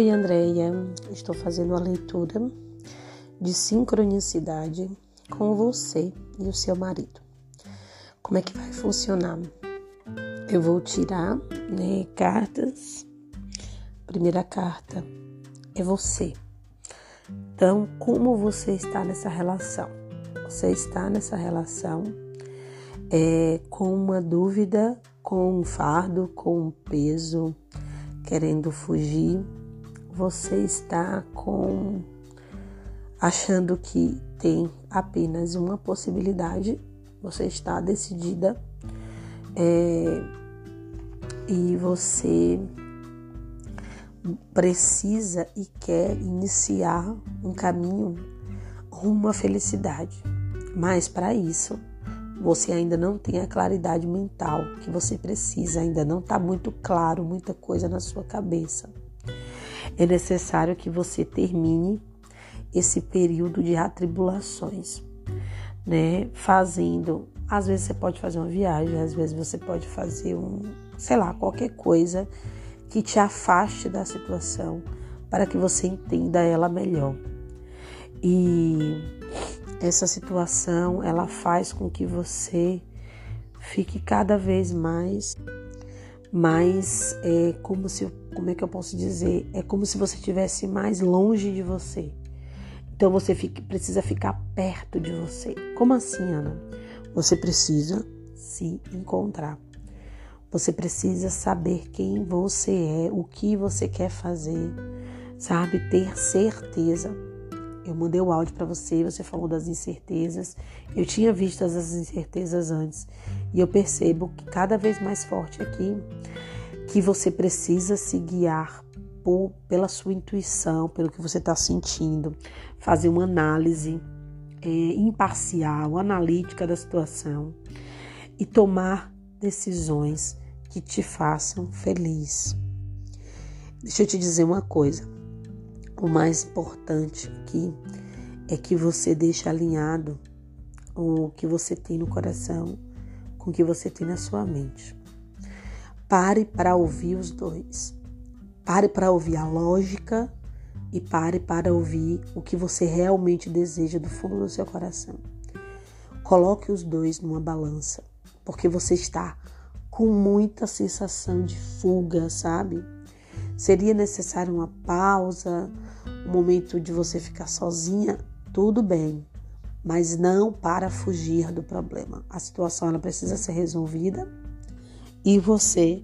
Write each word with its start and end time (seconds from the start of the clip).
Oi, 0.00 0.08
Andréia. 0.08 0.72
Estou 1.10 1.34
fazendo 1.34 1.74
a 1.74 1.78
leitura 1.78 2.50
de 3.38 3.52
sincronicidade 3.52 4.90
com 5.28 5.54
você 5.54 6.10
e 6.38 6.48
o 6.48 6.54
seu 6.54 6.74
marido. 6.74 7.20
Como 8.22 8.38
é 8.38 8.40
que 8.40 8.56
vai 8.56 8.72
funcionar? 8.72 9.38
Eu 10.48 10.62
vou 10.62 10.80
tirar 10.80 11.36
né, 11.36 12.06
cartas. 12.16 13.06
Primeira 14.06 14.42
carta 14.42 15.04
é 15.74 15.82
você. 15.82 16.32
Então, 17.54 17.86
como 17.98 18.38
você 18.38 18.72
está 18.72 19.04
nessa 19.04 19.28
relação? 19.28 19.90
Você 20.48 20.72
está 20.72 21.10
nessa 21.10 21.36
relação 21.36 22.04
é, 23.10 23.60
com 23.68 23.94
uma 23.94 24.22
dúvida, 24.22 24.98
com 25.22 25.60
um 25.60 25.62
fardo, 25.62 26.26
com 26.34 26.68
um 26.68 26.70
peso, 26.70 27.54
querendo 28.24 28.70
fugir, 28.70 29.44
você 30.20 30.56
está 30.56 31.24
com 31.32 32.02
achando 33.18 33.78
que 33.78 34.20
tem 34.38 34.70
apenas 34.90 35.54
uma 35.54 35.78
possibilidade, 35.78 36.78
você 37.22 37.46
está 37.46 37.80
decidida 37.80 38.62
é, 39.56 40.22
e 41.48 41.74
você 41.76 42.60
precisa 44.52 45.46
e 45.56 45.64
quer 45.80 46.14
iniciar 46.18 47.16
um 47.42 47.54
caminho 47.54 48.16
rumo 48.90 49.26
à 49.26 49.32
felicidade. 49.32 50.22
Mas 50.76 51.08
para 51.08 51.32
isso, 51.32 51.80
você 52.42 52.72
ainda 52.72 52.98
não 52.98 53.16
tem 53.16 53.40
a 53.40 53.46
claridade 53.46 54.06
mental 54.06 54.60
que 54.82 54.90
você 54.90 55.16
precisa, 55.16 55.80
ainda 55.80 56.04
não 56.04 56.18
está 56.18 56.38
muito 56.38 56.70
claro 56.82 57.24
muita 57.24 57.54
coisa 57.54 57.88
na 57.88 58.00
sua 58.00 58.22
cabeça. 58.22 58.99
É 60.00 60.06
necessário 60.06 60.74
que 60.74 60.88
você 60.88 61.26
termine 61.26 62.00
esse 62.74 63.02
período 63.02 63.62
de 63.62 63.76
atribulações, 63.76 65.02
né? 65.86 66.30
Fazendo, 66.32 67.28
às 67.46 67.66
vezes 67.66 67.84
você 67.84 67.92
pode 67.92 68.18
fazer 68.18 68.38
uma 68.38 68.48
viagem, 68.48 68.98
às 68.98 69.12
vezes 69.12 69.36
você 69.36 69.58
pode 69.58 69.86
fazer 69.86 70.34
um, 70.34 70.62
sei 70.96 71.18
lá, 71.18 71.34
qualquer 71.34 71.76
coisa 71.76 72.26
que 72.88 73.02
te 73.02 73.18
afaste 73.18 73.90
da 73.90 74.02
situação 74.06 74.82
para 75.28 75.44
que 75.44 75.58
você 75.58 75.88
entenda 75.88 76.40
ela 76.40 76.70
melhor. 76.70 77.14
E 78.22 79.02
essa 79.82 80.06
situação 80.06 81.04
ela 81.04 81.28
faz 81.28 81.74
com 81.74 81.90
que 81.90 82.06
você 82.06 82.80
fique 83.58 84.00
cada 84.00 84.38
vez 84.38 84.72
mais 84.72 85.36
mais 86.32 87.18
é 87.22 87.52
como 87.60 87.86
se 87.86 88.10
como 88.34 88.50
é 88.50 88.54
que 88.54 88.64
eu 88.64 88.68
posso 88.68 88.96
dizer? 88.96 89.48
É 89.52 89.62
como 89.62 89.84
se 89.84 89.98
você 89.98 90.16
estivesse 90.16 90.66
mais 90.66 91.00
longe 91.00 91.52
de 91.52 91.62
você. 91.62 92.12
Então 92.94 93.10
você 93.10 93.34
fica, 93.34 93.62
precisa 93.62 94.02
ficar 94.02 94.40
perto 94.54 95.00
de 95.00 95.12
você. 95.12 95.54
Como 95.76 95.94
assim 95.94 96.22
Ana? 96.22 96.60
Você 97.14 97.36
precisa 97.36 98.06
se 98.34 98.80
encontrar. 98.92 99.58
Você 100.50 100.72
precisa 100.72 101.30
saber 101.30 101.88
quem 101.90 102.24
você 102.24 102.72
é 102.72 103.10
o 103.12 103.24
que 103.24 103.56
você 103.56 103.88
quer 103.88 104.10
fazer 104.10 104.72
sabe? 105.40 105.80
Ter 105.88 106.16
certeza. 106.16 107.10
Eu 107.84 107.94
mandei 107.94 108.20
o 108.20 108.30
áudio 108.30 108.54
para 108.54 108.66
você, 108.66 109.02
você 109.02 109.24
falou 109.24 109.48
das 109.48 109.66
incertezas. 109.66 110.56
Eu 110.94 111.04
tinha 111.04 111.32
visto 111.32 111.64
as 111.64 111.74
incertezas 111.94 112.70
antes. 112.70 113.08
E 113.52 113.58
eu 113.58 113.66
percebo 113.66 114.30
que 114.36 114.44
cada 114.44 114.76
vez 114.76 115.02
mais 115.02 115.24
forte 115.24 115.60
aqui 115.60 115.96
que 116.90 117.00
você 117.00 117.30
precisa 117.30 117.96
se 117.96 118.18
guiar 118.18 118.84
por, 119.22 119.52
pela 119.68 119.86
sua 119.86 120.12
intuição, 120.12 120.88
pelo 120.88 121.08
que 121.08 121.20
você 121.20 121.38
está 121.38 121.54
sentindo, 121.54 122.34
fazer 122.80 123.08
uma 123.08 123.22
análise 123.22 124.00
é, 124.60 124.68
imparcial, 124.68 125.96
analítica 125.96 126.66
da 126.66 126.74
situação 126.74 127.54
e 128.36 128.44
tomar 128.44 129.14
decisões 129.38 130.36
que 130.68 130.80
te 130.80 131.00
façam 131.00 131.70
feliz. 131.70 132.56
Deixa 133.80 134.02
eu 134.02 134.06
te 134.06 134.18
dizer 134.18 134.42
uma 134.42 134.60
coisa. 134.60 135.08
O 136.00 136.08
mais 136.08 136.42
importante 136.42 137.30
aqui 137.40 137.72
é 138.48 138.56
que 138.56 138.74
você 138.74 139.14
deixe 139.14 139.48
alinhado 139.48 140.18
o 140.96 141.30
que 141.36 141.46
você 141.46 141.76
tem 141.76 141.98
no 141.98 142.08
coração 142.08 142.76
com 143.38 143.50
o 143.50 143.52
que 143.52 143.62
você 143.62 143.88
tem 143.88 144.06
na 144.06 144.16
sua 144.16 144.44
mente. 144.44 144.99
Pare 146.10 146.44
para 146.44 146.74
ouvir 146.74 147.14
os 147.14 147.30
dois. 147.30 147.94
Pare 148.64 148.88
para 148.88 149.12
ouvir 149.12 149.36
a 149.36 149.46
lógica 149.46 150.28
e 150.92 151.00
pare 151.00 151.38
para 151.38 151.72
ouvir 151.72 152.20
o 152.34 152.42
que 152.42 152.56
você 152.56 152.84
realmente 152.84 153.48
deseja 153.48 153.96
do 153.96 154.08
fundo 154.08 154.40
do 154.40 154.48
seu 154.48 154.66
coração. 154.66 155.14
Coloque 156.24 156.72
os 156.72 156.82
dois 156.82 157.20
numa 157.20 157.38
balança, 157.38 158.02
porque 158.44 158.68
você 158.68 158.94
está 158.94 159.38
com 159.88 160.08
muita 160.08 160.66
sensação 160.66 161.44
de 161.44 161.56
fuga, 161.56 162.28
sabe? 162.28 162.84
Seria 163.56 163.94
necessário 163.94 164.52
uma 164.52 164.66
pausa, 164.84 165.70
um 166.26 166.32
momento 166.32 166.80
de 166.80 166.92
você 166.92 167.20
ficar 167.20 167.46
sozinha? 167.46 168.18
Tudo 168.52 168.82
bem, 168.82 169.24
mas 169.84 170.16
não 170.16 170.52
para 170.52 170.90
fugir 170.90 171.52
do 171.52 171.62
problema. 171.62 172.24
A 172.28 172.40
situação 172.40 172.88
ela 172.88 172.98
precisa 172.98 173.36
ser 173.36 173.52
resolvida 173.52 174.39
e 175.24 175.38
você 175.38 176.02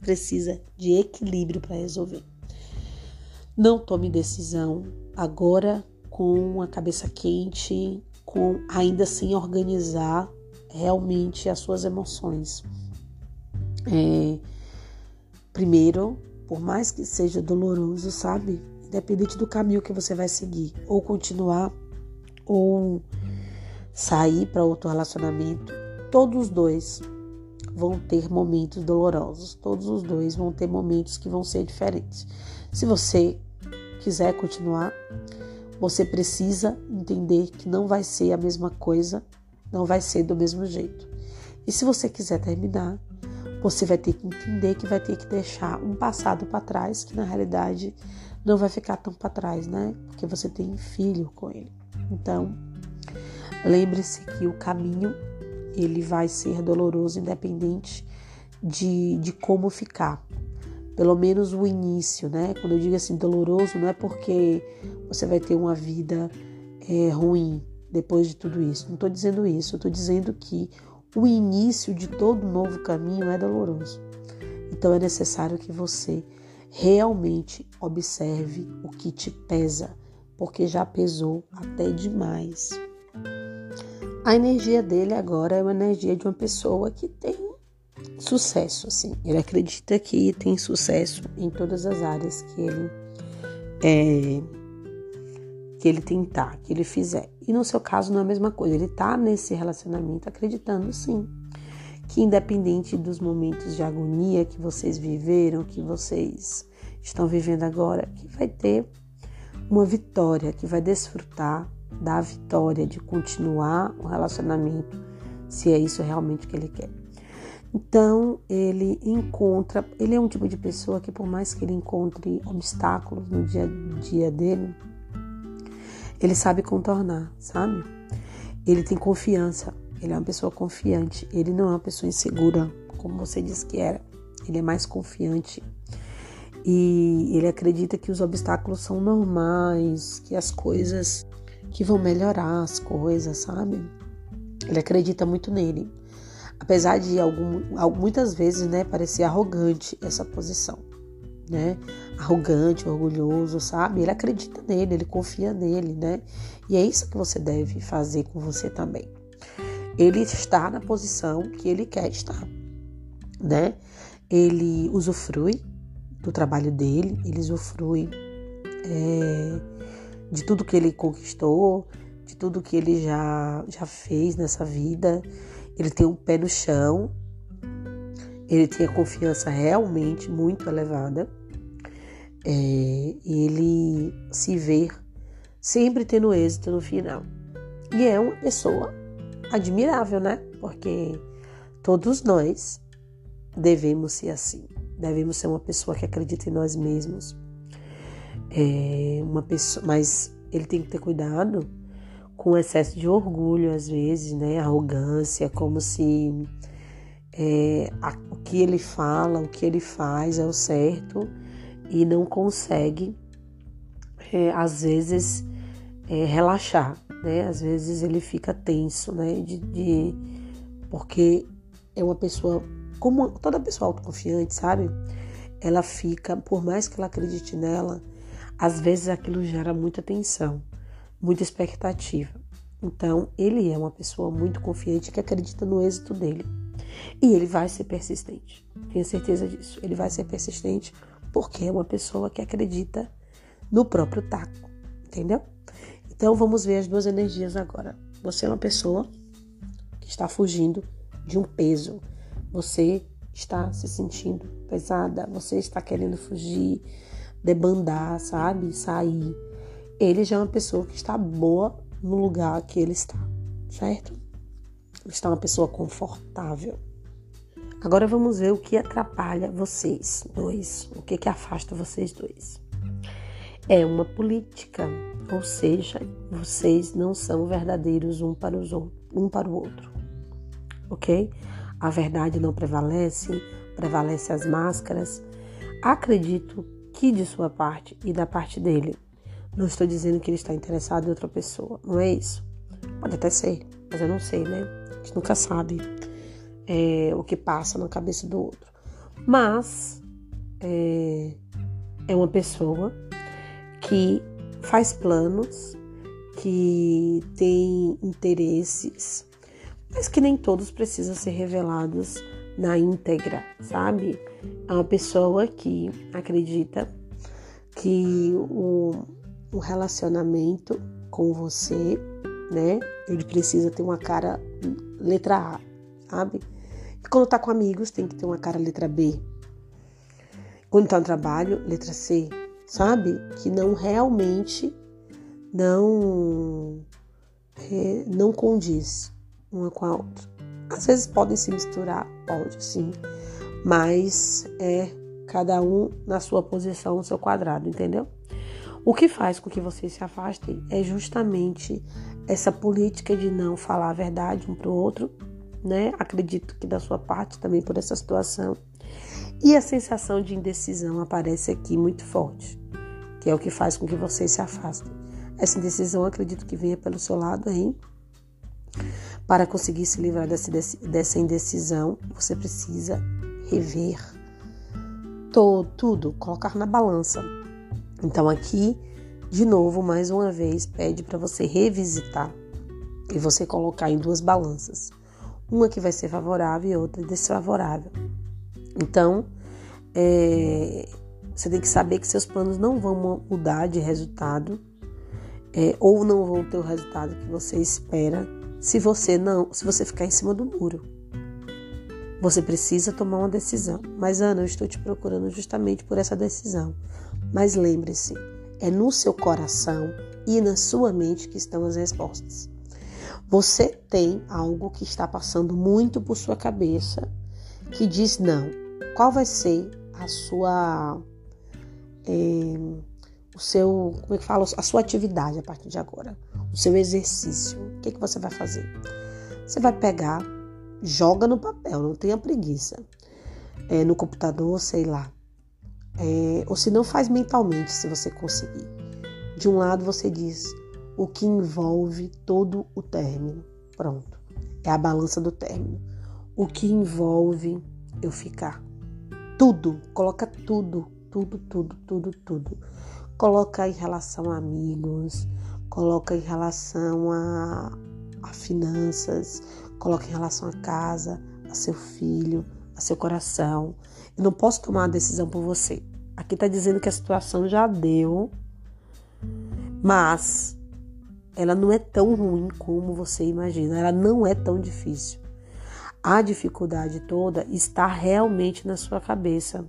precisa 0.00 0.60
de 0.76 0.92
equilíbrio 0.94 1.60
para 1.60 1.76
resolver. 1.76 2.22
Não 3.56 3.78
tome 3.78 4.08
decisão 4.08 4.84
agora 5.16 5.84
com 6.10 6.62
a 6.62 6.68
cabeça 6.68 7.08
quente, 7.08 8.02
com 8.24 8.60
ainda 8.68 9.04
sem 9.04 9.34
organizar 9.34 10.30
realmente 10.70 11.48
as 11.48 11.58
suas 11.58 11.84
emoções. 11.84 12.62
É, 13.86 14.38
primeiro, 15.52 16.18
por 16.46 16.60
mais 16.60 16.90
que 16.90 17.04
seja 17.04 17.42
doloroso, 17.42 18.10
sabe? 18.10 18.62
Independente 18.84 19.36
do 19.36 19.46
caminho 19.46 19.82
que 19.82 19.92
você 19.92 20.14
vai 20.14 20.28
seguir, 20.28 20.72
ou 20.86 21.02
continuar, 21.02 21.72
ou 22.46 23.02
sair 23.92 24.46
para 24.46 24.64
outro 24.64 24.88
relacionamento, 24.88 25.72
todos 26.10 26.42
os 26.42 26.48
dois 26.48 27.02
vão 27.78 27.96
ter 27.96 28.28
momentos 28.28 28.82
dolorosos, 28.82 29.54
todos 29.54 29.86
os 29.86 30.02
dois 30.02 30.34
vão 30.34 30.52
ter 30.52 30.66
momentos 30.66 31.16
que 31.16 31.28
vão 31.28 31.44
ser 31.44 31.62
diferentes. 31.62 32.26
Se 32.72 32.84
você 32.84 33.38
quiser 34.02 34.36
continuar, 34.36 34.92
você 35.80 36.04
precisa 36.04 36.76
entender 36.90 37.46
que 37.50 37.68
não 37.68 37.86
vai 37.86 38.02
ser 38.02 38.32
a 38.32 38.36
mesma 38.36 38.68
coisa, 38.68 39.22
não 39.70 39.84
vai 39.84 40.00
ser 40.00 40.24
do 40.24 40.34
mesmo 40.34 40.66
jeito. 40.66 41.06
E 41.64 41.70
se 41.70 41.84
você 41.84 42.08
quiser 42.08 42.40
terminar, 42.40 42.98
você 43.62 43.86
vai 43.86 43.96
ter 43.96 44.14
que 44.14 44.26
entender 44.26 44.74
que 44.74 44.86
vai 44.86 44.98
ter 44.98 45.16
que 45.16 45.26
deixar 45.26 45.80
um 45.80 45.94
passado 45.94 46.46
para 46.46 46.60
trás, 46.60 47.04
que 47.04 47.14
na 47.14 47.22
realidade 47.22 47.94
não 48.44 48.56
vai 48.56 48.68
ficar 48.68 48.96
tão 48.96 49.12
para 49.12 49.30
trás, 49.30 49.68
né? 49.68 49.94
Porque 50.08 50.26
você 50.26 50.48
tem 50.48 50.76
filho 50.76 51.30
com 51.34 51.50
ele. 51.50 51.70
Então, 52.10 52.52
lembre-se 53.64 54.22
que 54.22 54.48
o 54.48 54.54
caminho 54.54 55.14
ele 55.80 56.02
vai 56.02 56.28
ser 56.28 56.62
doloroso 56.62 57.18
independente 57.18 58.06
de, 58.62 59.16
de 59.18 59.32
como 59.32 59.70
ficar. 59.70 60.24
Pelo 60.96 61.14
menos 61.14 61.54
o 61.54 61.66
início, 61.66 62.28
né? 62.28 62.54
Quando 62.60 62.72
eu 62.72 62.78
digo 62.78 62.96
assim 62.96 63.16
doloroso, 63.16 63.78
não 63.78 63.88
é 63.88 63.92
porque 63.92 64.62
você 65.06 65.26
vai 65.26 65.38
ter 65.38 65.54
uma 65.54 65.74
vida 65.74 66.28
é, 66.88 67.08
ruim 67.10 67.62
depois 67.90 68.26
de 68.26 68.36
tudo 68.36 68.60
isso. 68.60 68.86
Não 68.88 68.94
estou 68.94 69.08
dizendo 69.08 69.46
isso. 69.46 69.76
Estou 69.76 69.90
dizendo 69.90 70.32
que 70.32 70.68
o 71.14 71.26
início 71.26 71.94
de 71.94 72.08
todo 72.08 72.46
novo 72.46 72.82
caminho 72.82 73.30
é 73.30 73.38
doloroso. 73.38 74.00
Então 74.72 74.92
é 74.92 74.98
necessário 74.98 75.56
que 75.56 75.72
você 75.72 76.24
realmente 76.70 77.66
observe 77.80 78.68
o 78.82 78.90
que 78.90 79.10
te 79.10 79.30
pesa, 79.30 79.96
porque 80.36 80.66
já 80.66 80.84
pesou 80.84 81.44
até 81.52 81.90
demais. 81.90 82.70
A 84.28 84.36
energia 84.36 84.82
dele 84.82 85.14
agora 85.14 85.56
é 85.56 85.62
uma 85.62 85.70
energia 85.70 86.14
de 86.14 86.26
uma 86.26 86.34
pessoa 86.34 86.90
que 86.90 87.08
tem 87.08 87.34
sucesso, 88.18 88.86
assim. 88.86 89.14
Ele 89.24 89.38
acredita 89.38 89.98
que 89.98 90.34
tem 90.34 90.58
sucesso 90.58 91.22
em 91.38 91.48
todas 91.48 91.86
as 91.86 92.02
áreas 92.02 92.42
que 92.42 92.60
ele 92.60 92.90
é, 93.82 94.42
que 95.80 95.88
ele 95.88 96.02
tentar, 96.02 96.58
que 96.58 96.74
ele 96.74 96.84
fizer. 96.84 97.30
E 97.40 97.54
no 97.54 97.64
seu 97.64 97.80
caso 97.80 98.12
não 98.12 98.18
é 98.18 98.22
a 98.22 98.26
mesma 98.26 98.50
coisa. 98.50 98.74
Ele 98.74 98.88
tá 98.88 99.16
nesse 99.16 99.54
relacionamento 99.54 100.28
acreditando 100.28 100.92
sim 100.92 101.26
que 102.08 102.20
independente 102.20 102.98
dos 102.98 103.20
momentos 103.20 103.76
de 103.76 103.82
agonia 103.82 104.44
que 104.44 104.60
vocês 104.60 104.98
viveram, 104.98 105.64
que 105.64 105.80
vocês 105.80 106.68
estão 107.00 107.26
vivendo 107.26 107.62
agora, 107.62 108.06
que 108.14 108.28
vai 108.28 108.46
ter 108.46 108.84
uma 109.70 109.86
vitória, 109.86 110.52
que 110.52 110.66
vai 110.66 110.82
desfrutar 110.82 111.66
da 112.00 112.20
vitória 112.20 112.86
de 112.86 113.00
continuar 113.00 113.94
o 113.98 114.06
relacionamento, 114.06 115.00
se 115.48 115.72
é 115.72 115.78
isso 115.78 116.02
realmente 116.02 116.46
que 116.46 116.56
ele 116.56 116.68
quer. 116.68 116.90
Então 117.72 118.40
ele 118.48 118.98
encontra, 119.02 119.84
ele 119.98 120.14
é 120.14 120.20
um 120.20 120.28
tipo 120.28 120.48
de 120.48 120.56
pessoa 120.56 121.00
que 121.00 121.12
por 121.12 121.26
mais 121.26 121.52
que 121.52 121.64
ele 121.64 121.74
encontre 121.74 122.40
obstáculos 122.46 123.28
no 123.28 123.44
dia 123.44 123.64
a 123.64 124.00
dia 124.00 124.30
dele, 124.30 124.74
ele 126.20 126.34
sabe 126.34 126.62
contornar, 126.62 127.32
sabe? 127.38 127.84
Ele 128.66 128.82
tem 128.82 128.96
confiança, 128.96 129.74
ele 130.00 130.12
é 130.12 130.16
uma 130.16 130.24
pessoa 130.24 130.50
confiante, 130.50 131.28
ele 131.32 131.52
não 131.52 131.66
é 131.66 131.70
uma 131.70 131.78
pessoa 131.78 132.08
insegura, 132.08 132.72
como 132.96 133.16
você 133.16 133.40
disse 133.42 133.66
que 133.66 133.78
era. 133.78 134.00
Ele 134.48 134.58
é 134.58 134.62
mais 134.62 134.86
confiante. 134.86 135.62
E 136.64 137.36
ele 137.36 137.46
acredita 137.46 137.96
que 137.96 138.10
os 138.10 138.20
obstáculos 138.20 138.80
são 138.80 139.00
normais, 139.00 140.20
que 140.20 140.34
as 140.34 140.50
coisas 140.50 141.26
que 141.70 141.84
vão 141.84 141.98
melhorar 141.98 142.62
as 142.62 142.78
coisas, 142.78 143.38
sabe? 143.38 143.82
Ele 144.66 144.78
acredita 144.78 145.24
muito 145.24 145.50
nele. 145.50 145.90
Apesar 146.60 146.98
de 146.98 147.20
algum, 147.20 147.62
muitas 147.96 148.34
vezes, 148.34 148.66
né, 148.66 148.84
parecer 148.84 149.22
arrogante 149.22 149.96
essa 150.02 150.24
posição, 150.24 150.78
né? 151.48 151.78
Arrogante, 152.18 152.88
orgulhoso, 152.88 153.60
sabe? 153.60 154.02
Ele 154.02 154.10
acredita 154.10 154.62
nele, 154.66 154.94
ele 154.94 155.04
confia 155.04 155.52
nele, 155.52 155.94
né? 155.94 156.20
E 156.68 156.76
é 156.76 156.84
isso 156.84 157.08
que 157.08 157.16
você 157.16 157.38
deve 157.38 157.80
fazer 157.80 158.24
com 158.24 158.40
você 158.40 158.68
também. 158.68 159.08
Ele 159.96 160.20
está 160.20 160.70
na 160.70 160.80
posição 160.80 161.42
que 161.42 161.68
ele 161.68 161.86
quer 161.86 162.08
estar, 162.08 162.46
né? 163.40 163.74
Ele 164.28 164.90
usufrui 164.92 165.62
do 166.20 166.32
trabalho 166.32 166.70
dele, 166.70 167.18
ele 167.24 167.38
usufrui 167.38 168.10
é, 168.84 169.77
de 170.30 170.44
tudo 170.44 170.64
que 170.64 170.76
ele 170.76 170.92
conquistou, 170.92 171.86
de 172.24 172.36
tudo 172.36 172.62
que 172.62 172.76
ele 172.76 173.02
já, 173.02 173.64
já 173.68 173.86
fez 173.86 174.36
nessa 174.36 174.64
vida. 174.64 175.22
Ele 175.78 175.90
tem 175.90 176.06
um 176.06 176.14
pé 176.14 176.36
no 176.36 176.48
chão, 176.48 177.10
ele 178.48 178.66
tem 178.66 178.86
a 178.86 178.92
confiança 178.92 179.50
realmente 179.50 180.30
muito 180.30 180.68
elevada. 180.68 181.28
É, 182.44 183.14
ele 183.24 184.12
se 184.30 184.56
vê 184.56 184.88
sempre 185.60 186.04
tendo 186.04 186.32
êxito 186.32 186.70
no 186.70 186.80
final. 186.80 187.22
E 187.94 188.06
é 188.06 188.18
uma 188.18 188.36
pessoa 188.36 188.92
admirável, 189.50 190.20
né? 190.20 190.36
Porque 190.60 191.18
todos 191.82 192.22
nós 192.22 192.80
devemos 193.56 194.12
ser 194.12 194.30
assim. 194.30 194.66
Devemos 194.98 195.36
ser 195.36 195.46
uma 195.46 195.60
pessoa 195.60 195.96
que 195.96 196.04
acredita 196.04 196.48
em 196.48 196.52
nós 196.52 196.74
mesmos. 196.76 197.36
É 198.50 199.20
uma 199.22 199.42
pessoa, 199.42 199.84
mas 199.86 200.34
ele 200.50 200.64
tem 200.64 200.82
que 200.82 200.88
ter 200.88 200.98
cuidado 200.98 201.68
com 202.36 202.56
excesso 202.56 202.98
de 202.98 203.08
orgulho, 203.08 203.74
às 203.74 203.88
vezes, 203.88 204.32
né? 204.32 204.58
Arrogância, 204.58 205.50
como 205.50 205.80
se 205.80 206.32
é, 207.32 207.90
a, 208.00 208.16
o 208.30 208.36
que 208.36 208.62
ele 208.62 208.78
fala, 208.78 209.40
o 209.40 209.48
que 209.48 209.66
ele 209.66 209.80
faz 209.80 210.38
é 210.38 210.46
o 210.46 210.52
certo 210.52 211.28
e 211.90 212.04
não 212.04 212.24
consegue, 212.24 213.16
é, 214.32 214.50
às 214.52 214.82
vezes, 214.82 215.44
é, 216.08 216.24
relaxar, 216.24 216.96
né? 217.22 217.46
Às 217.48 217.60
vezes 217.60 218.02
ele 218.02 218.20
fica 218.20 218.54
tenso, 218.54 219.12
né? 219.12 219.40
De, 219.40 219.58
de, 219.58 220.14
porque 220.88 221.46
é 221.94 222.04
uma 222.04 222.14
pessoa, 222.14 222.62
como 222.98 223.30
toda 223.30 223.60
pessoa 223.60 223.88
autoconfiante, 223.88 224.54
sabe? 224.54 224.88
Ela 225.60 225.82
fica, 225.82 226.36
por 226.36 226.64
mais 226.64 226.88
que 226.88 226.98
ela 226.98 227.06
acredite 227.06 227.56
nela, 227.56 228.00
às 228.58 228.80
vezes 228.80 229.08
aquilo 229.08 229.44
gera 229.44 229.72
muita 229.72 230.02
tensão 230.02 230.62
muita 231.20 231.42
expectativa. 231.42 232.30
Então, 232.82 233.28
ele 233.36 233.70
é 233.72 233.76
uma 233.76 233.90
pessoa 233.90 234.30
muito 234.30 234.60
confiante 234.60 235.10
que 235.10 235.18
acredita 235.18 235.66
no 235.66 235.82
êxito 235.82 236.14
dele. 236.14 236.44
E 237.20 237.34
ele 237.34 237.46
vai 237.46 237.68
ser 237.68 237.84
persistente. 237.84 238.64
Tenha 238.92 239.04
certeza 239.04 239.48
disso. 239.48 239.80
Ele 239.82 239.94
vai 239.94 240.08
ser 240.10 240.24
persistente 240.24 240.94
porque 241.32 241.64
é 241.64 241.72
uma 241.72 241.84
pessoa 241.84 242.30
que 242.30 242.40
acredita 242.40 243.10
no 243.70 243.84
próprio 243.84 244.22
taco. 244.28 244.70
Entendeu? 245.04 245.42
Então, 246.10 246.34
vamos 246.34 246.64
ver 246.64 246.78
as 246.78 246.86
duas 246.86 247.06
energias 247.06 247.56
agora. 247.56 247.98
Você 248.22 248.46
é 248.46 248.48
uma 248.48 248.56
pessoa 248.56 249.08
que 250.00 250.08
está 250.08 250.28
fugindo 250.28 250.84
de 251.26 251.36
um 251.36 251.42
peso. 251.42 252.00
Você 252.52 253.04
está 253.34 253.72
se 253.72 253.88
sentindo 253.88 254.46
pesada. 254.68 255.28
Você 255.32 255.58
está 255.58 255.80
querendo 255.80 256.16
fugir, 256.16 256.80
debandar, 257.42 258.18
sabe? 258.20 258.72
Sair 258.72 259.34
ele 260.00 260.24
já 260.24 260.36
é 260.36 260.38
uma 260.38 260.46
pessoa 260.46 260.86
que 260.86 260.94
está 260.94 261.18
boa 261.18 261.76
no 262.02 262.16
lugar 262.16 262.62
que 262.62 262.78
ele 262.78 262.92
está, 262.92 263.18
certo? 263.68 264.12
Ele 265.04 265.12
está 265.12 265.28
uma 265.28 265.36
pessoa 265.36 265.66
confortável. 265.66 266.78
Agora 267.82 268.06
vamos 268.06 268.38
ver 268.38 268.52
o 268.52 268.56
que 268.56 268.76
atrapalha 268.76 269.50
vocês 269.50 270.24
dois, 270.34 270.88
o 270.94 271.02
que, 271.02 271.18
que 271.18 271.28
afasta 271.28 271.74
vocês 271.74 272.12
dois. 272.12 272.60
É 273.68 273.84
uma 273.84 274.04
política, 274.04 274.88
ou 275.32 275.42
seja, 275.42 276.00
vocês 276.30 276.94
não 276.94 277.12
são 277.12 277.46
verdadeiros 277.46 278.20
um 278.20 278.34
para, 278.34 278.56
os 278.56 278.72
um 278.72 279.28
para 279.28 279.48
o 279.48 279.54
outro, 279.54 279.90
ok? 280.88 281.30
A 281.80 281.90
verdade 281.90 282.40
não 282.40 282.52
prevalece, 282.52 283.42
prevalece 283.76 284.32
as 284.32 284.46
máscaras. 284.46 285.22
Acredito 285.82 286.64
que 286.98 287.12
de 287.12 287.24
sua 287.24 287.48
parte 287.48 287.96
e 288.04 288.12
da 288.12 288.26
parte 288.26 288.58
dele 288.58 288.96
não 289.56 289.66
estou 289.66 289.86
dizendo 289.86 290.18
que 290.18 290.28
ele 290.28 290.34
está 290.34 290.52
interessado 290.52 291.06
em 291.06 291.10
outra 291.10 291.28
pessoa, 291.28 291.80
não 291.84 292.00
é 292.00 292.12
isso. 292.12 292.44
Pode 293.00 293.14
até 293.14 293.30
ser, 293.30 293.60
mas 293.88 294.00
eu 294.00 294.08
não 294.08 294.18
sei, 294.18 294.42
né? 294.42 294.64
A 294.90 294.94
gente 294.96 295.14
nunca 295.14 295.32
sabe 295.36 295.78
é, 296.66 297.12
o 297.14 297.22
que 297.22 297.36
passa 297.36 297.78
na 297.78 297.88
cabeça 297.88 298.26
do 298.26 298.40
outro. 298.40 298.72
Mas 299.24 300.02
é, 300.58 301.34
é 302.08 302.16
uma 302.16 302.26
pessoa 302.26 302.92
que 303.80 304.20
faz 304.60 304.92
planos, 304.92 305.76
que 306.38 307.20
tem 307.36 307.96
interesses, 308.02 309.24
mas 309.88 310.08
que 310.08 310.20
nem 310.20 310.36
todos 310.36 310.72
precisam 310.72 311.14
ser 311.14 311.30
revelados 311.30 312.16
na 312.58 312.76
íntegra, 312.76 313.44
sabe? 313.60 314.18
É 314.68 314.72
uma 314.72 314.84
pessoa 314.84 315.46
que 315.46 315.90
acredita 316.12 316.88
que 317.74 318.32
o, 318.34 319.04
um 319.52 319.58
relacionamento 319.58 320.80
com 321.10 321.32
você, 321.32 321.98
né? 322.50 322.78
Ele 323.08 323.24
precisa 323.24 323.70
ter 323.70 323.82
uma 323.82 323.98
cara 323.98 324.40
letra 325.00 325.36
A, 325.36 325.60
sabe? 326.08 326.40
E 327.04 327.08
quando 327.08 327.26
tá 327.26 327.38
com 327.38 327.50
amigos, 327.50 327.90
tem 327.90 328.06
que 328.06 328.14
ter 328.14 328.26
uma 328.26 328.38
cara 328.38 328.58
letra 328.58 328.86
B. 328.88 329.18
Quando 330.70 330.88
tá 330.88 330.98
no 330.98 331.04
trabalho, 331.04 331.62
letra 331.66 331.92
C, 331.92 332.28
sabe? 332.66 333.18
Que 333.36 333.48
não 333.48 333.74
realmente 333.74 334.74
não 335.52 336.84
é, 337.56 338.04
não 338.06 338.32
condiz 338.32 339.12
uma 339.50 339.70
com 339.70 339.86
a 339.86 339.92
outra. 339.92 340.28
Às 340.70 340.86
vezes 340.86 341.06
podem 341.06 341.36
se 341.36 341.50
misturar, 341.50 342.06
pode 342.26 342.62
sim, 342.62 342.90
mas 343.64 344.46
é 344.60 344.88
cada 345.26 345.60
um 345.60 345.90
na 346.06 346.20
sua 346.20 346.42
posição, 346.42 346.96
no 346.96 347.04
seu 347.04 347.18
quadrado, 347.18 347.68
entendeu? 347.68 348.08
O 348.84 348.94
que 348.94 349.08
faz 349.08 349.38
com 349.38 349.50
que 349.50 349.60
vocês 349.60 349.92
se 349.92 350.02
afastem 350.02 350.64
é 350.70 350.82
justamente 350.82 351.84
essa 352.26 352.50
política 352.50 353.16
de 353.16 353.30
não 353.30 353.56
falar 353.56 353.90
a 353.90 353.94
verdade 353.94 354.50
um 354.50 354.54
para 354.54 354.68
o 354.68 354.74
outro, 354.74 355.10
né? 355.62 355.92
Acredito 355.98 356.56
que 356.58 356.66
da 356.66 356.80
sua 356.80 356.98
parte 356.98 357.38
também 357.38 357.60
por 357.60 357.76
essa 357.76 357.94
situação. 357.94 358.56
E 359.42 359.54
a 359.54 359.60
sensação 359.60 360.22
de 360.22 360.34
indecisão 360.34 361.00
aparece 361.00 361.50
aqui 361.50 361.76
muito 361.76 362.04
forte, 362.04 362.58
que 363.20 363.28
é 363.28 363.34
o 363.34 363.38
que 363.38 363.50
faz 363.50 363.76
com 363.76 363.86
que 363.86 363.94
vocês 363.94 364.30
se 364.30 364.40
afastem. 364.40 364.92
Essa 365.38 365.58
indecisão 365.58 366.04
acredito 366.04 366.46
que 366.46 366.56
venha 366.56 366.76
pelo 366.76 366.98
seu 366.98 367.16
lado 367.16 367.48
aí. 367.48 367.76
Para 369.26 369.46
conseguir 369.46 369.86
se 369.86 370.00
livrar 370.00 370.26
dessa, 370.26 371.18
indecisão, 371.18 371.98
você 372.14 372.34
precisa 372.34 373.00
rever 373.50 373.98
todo, 375.32 375.68
tudo, 375.76 376.12
colocar 376.18 376.56
na 376.56 376.66
balança 376.66 377.22
então 378.02 378.28
aqui, 378.28 378.78
de 379.30 379.44
novo, 379.44 379.82
mais 379.82 380.10
uma 380.10 380.30
vez, 380.30 380.66
pede 380.66 381.02
para 381.02 381.18
você 381.18 381.46
revisitar 381.46 382.32
e 383.12 383.18
você 383.18 383.44
colocar 383.44 383.90
em 383.90 383.98
duas 383.98 384.20
balanças. 384.20 384.90
Uma 385.50 385.68
que 385.68 385.80
vai 385.80 385.90
ser 385.90 386.08
favorável 386.08 386.70
e 386.70 386.76
outra 386.76 387.02
desfavorável. 387.04 387.90
Então, 388.80 389.24
é, 389.94 390.88
você 391.34 391.50
tem 391.50 391.60
que 391.60 391.68
saber 391.68 391.98
que 391.98 392.06
seus 392.06 392.24
planos 392.24 392.58
não 392.58 392.78
vão 392.78 393.24
mudar 393.28 393.66
de 393.66 393.80
resultado 393.80 394.60
é, 395.52 395.74
ou 395.80 396.04
não 396.04 396.24
vão 396.24 396.48
ter 396.48 396.58
o 396.58 396.62
resultado 396.62 397.16
que 397.16 397.26
você 397.26 397.56
espera 397.56 398.28
se 398.60 398.78
você 398.78 399.18
não, 399.18 399.52
se 399.52 399.64
você 399.64 399.84
ficar 399.84 400.04
em 400.04 400.10
cima 400.10 400.32
do 400.34 400.44
muro. 400.44 400.97
Você 402.20 402.42
precisa 402.42 402.92
tomar 402.92 403.18
uma 403.18 403.28
decisão. 403.28 403.80
Mas 403.96 404.20
Ana, 404.20 404.42
eu 404.42 404.46
estou 404.46 404.66
te 404.66 404.78
procurando 404.78 405.30
justamente 405.30 405.84
por 405.84 405.98
essa 405.98 406.16
decisão. 406.16 406.74
Mas 407.32 407.54
lembre-se, 407.54 408.14
é 408.60 408.70
no 408.70 408.90
seu 408.90 409.14
coração 409.14 409.90
e 410.26 410.40
na 410.40 410.56
sua 410.56 410.92
mente 410.92 411.28
que 411.28 411.38
estão 411.38 411.64
as 411.64 411.76
respostas. 411.76 412.50
Você 413.28 413.68
tem 413.88 414.22
algo 414.28 414.70
que 414.70 414.84
está 414.84 415.06
passando 415.06 415.54
muito 415.54 416.00
por 416.00 416.16
sua 416.16 416.34
cabeça 416.34 417.08
que 417.72 417.86
diz 417.86 418.18
não. 418.18 418.48
Qual 418.96 419.12
vai 419.12 419.24
ser 419.24 419.70
a 419.94 420.08
sua. 420.08 421.00
É, 422.06 422.12
o 423.34 423.38
seu. 423.38 423.94
Como 424.02 424.14
é 424.14 424.18
que 424.18 424.24
fala? 424.24 424.44
A 424.56 424.62
sua 424.62 424.80
atividade 424.80 425.38
a 425.38 425.42
partir 425.42 425.68
de 425.68 425.78
agora. 425.78 426.16
O 426.52 426.56
seu 426.56 426.76
exercício. 426.76 427.58
O 427.76 427.80
que, 427.80 427.92
que 427.92 428.00
você 428.00 428.18
vai 428.18 428.30
fazer? 428.30 428.66
Você 429.46 429.60
vai 429.60 429.72
pegar, 429.72 430.22
joga 430.82 431.26
no 431.26 431.38
papel, 431.38 431.82
não 431.82 431.94
tenha 431.94 432.16
preguiça. 432.16 432.76
É, 433.68 433.84
no 433.84 433.94
computador, 433.94 434.58
sei 434.60 434.84
lá. 434.84 435.12
É, 435.98 436.44
ou 436.46 436.56
se 436.56 436.70
não, 436.70 436.84
faz 436.84 437.08
mentalmente, 437.08 437.70
se 437.70 437.88
você 437.88 438.10
conseguir. 438.10 438.66
De 439.36 439.48
um 439.48 439.58
lado, 439.58 439.84
você 439.84 440.10
diz 440.10 440.46
o 440.96 441.06
que 441.06 441.26
envolve 441.26 442.10
todo 442.24 442.66
o 442.74 442.82
término. 442.82 443.44
Pronto. 443.76 444.18
É 444.64 444.70
a 444.70 444.78
balança 444.78 445.20
do 445.20 445.30
término. 445.30 445.80
O 446.34 446.46
que 446.46 446.66
envolve 446.66 447.62
eu 448.02 448.10
ficar. 448.10 448.62
Tudo. 449.38 449.80
Coloca 449.92 450.26
tudo. 450.26 450.86
Tudo, 451.10 451.38
tudo, 451.38 451.76
tudo, 451.86 452.10
tudo. 452.24 452.58
Coloca 453.16 453.66
em 453.66 453.72
relação 453.72 454.30
a 454.30 454.36
amigos, 454.36 455.26
coloca 455.70 456.14
em 456.14 456.20
relação 456.20 457.10
a, 457.10 457.72
a 458.22 458.32
finanças, 458.32 459.42
coloca 459.78 460.06
em 460.06 460.10
relação 460.10 460.48
a 460.48 460.52
casa, 460.52 461.20
a 461.50 461.54
seu 461.54 461.74
filho, 461.74 462.44
a 462.76 462.80
seu 462.80 462.96
coração. 462.96 463.74
Eu 464.16 464.24
não 464.24 464.32
posso 464.32 464.62
tomar 464.62 464.82
uma 464.82 464.88
decisão 464.88 465.28
por 465.28 465.42
você. 465.42 465.82
Aqui 466.16 466.34
está 466.34 466.48
dizendo 466.48 466.80
que 466.80 466.88
a 466.88 466.92
situação 466.92 467.48
já 467.48 467.66
deu, 467.66 468.30
mas 469.82 470.58
ela 471.36 471.54
não 471.54 471.70
é 471.70 471.78
tão 471.78 472.14
ruim 472.14 472.48
como 472.58 472.92
você 472.92 473.24
imagina. 473.24 473.78
Ela 473.78 473.92
não 473.92 474.26
é 474.26 474.34
tão 474.34 474.60
difícil. 474.60 475.20
A 476.02 476.20
dificuldade 476.22 477.00
toda 477.00 477.44
está 477.48 477.86
realmente 477.86 478.66
na 478.66 478.76
sua 478.76 479.00
cabeça. 479.00 479.64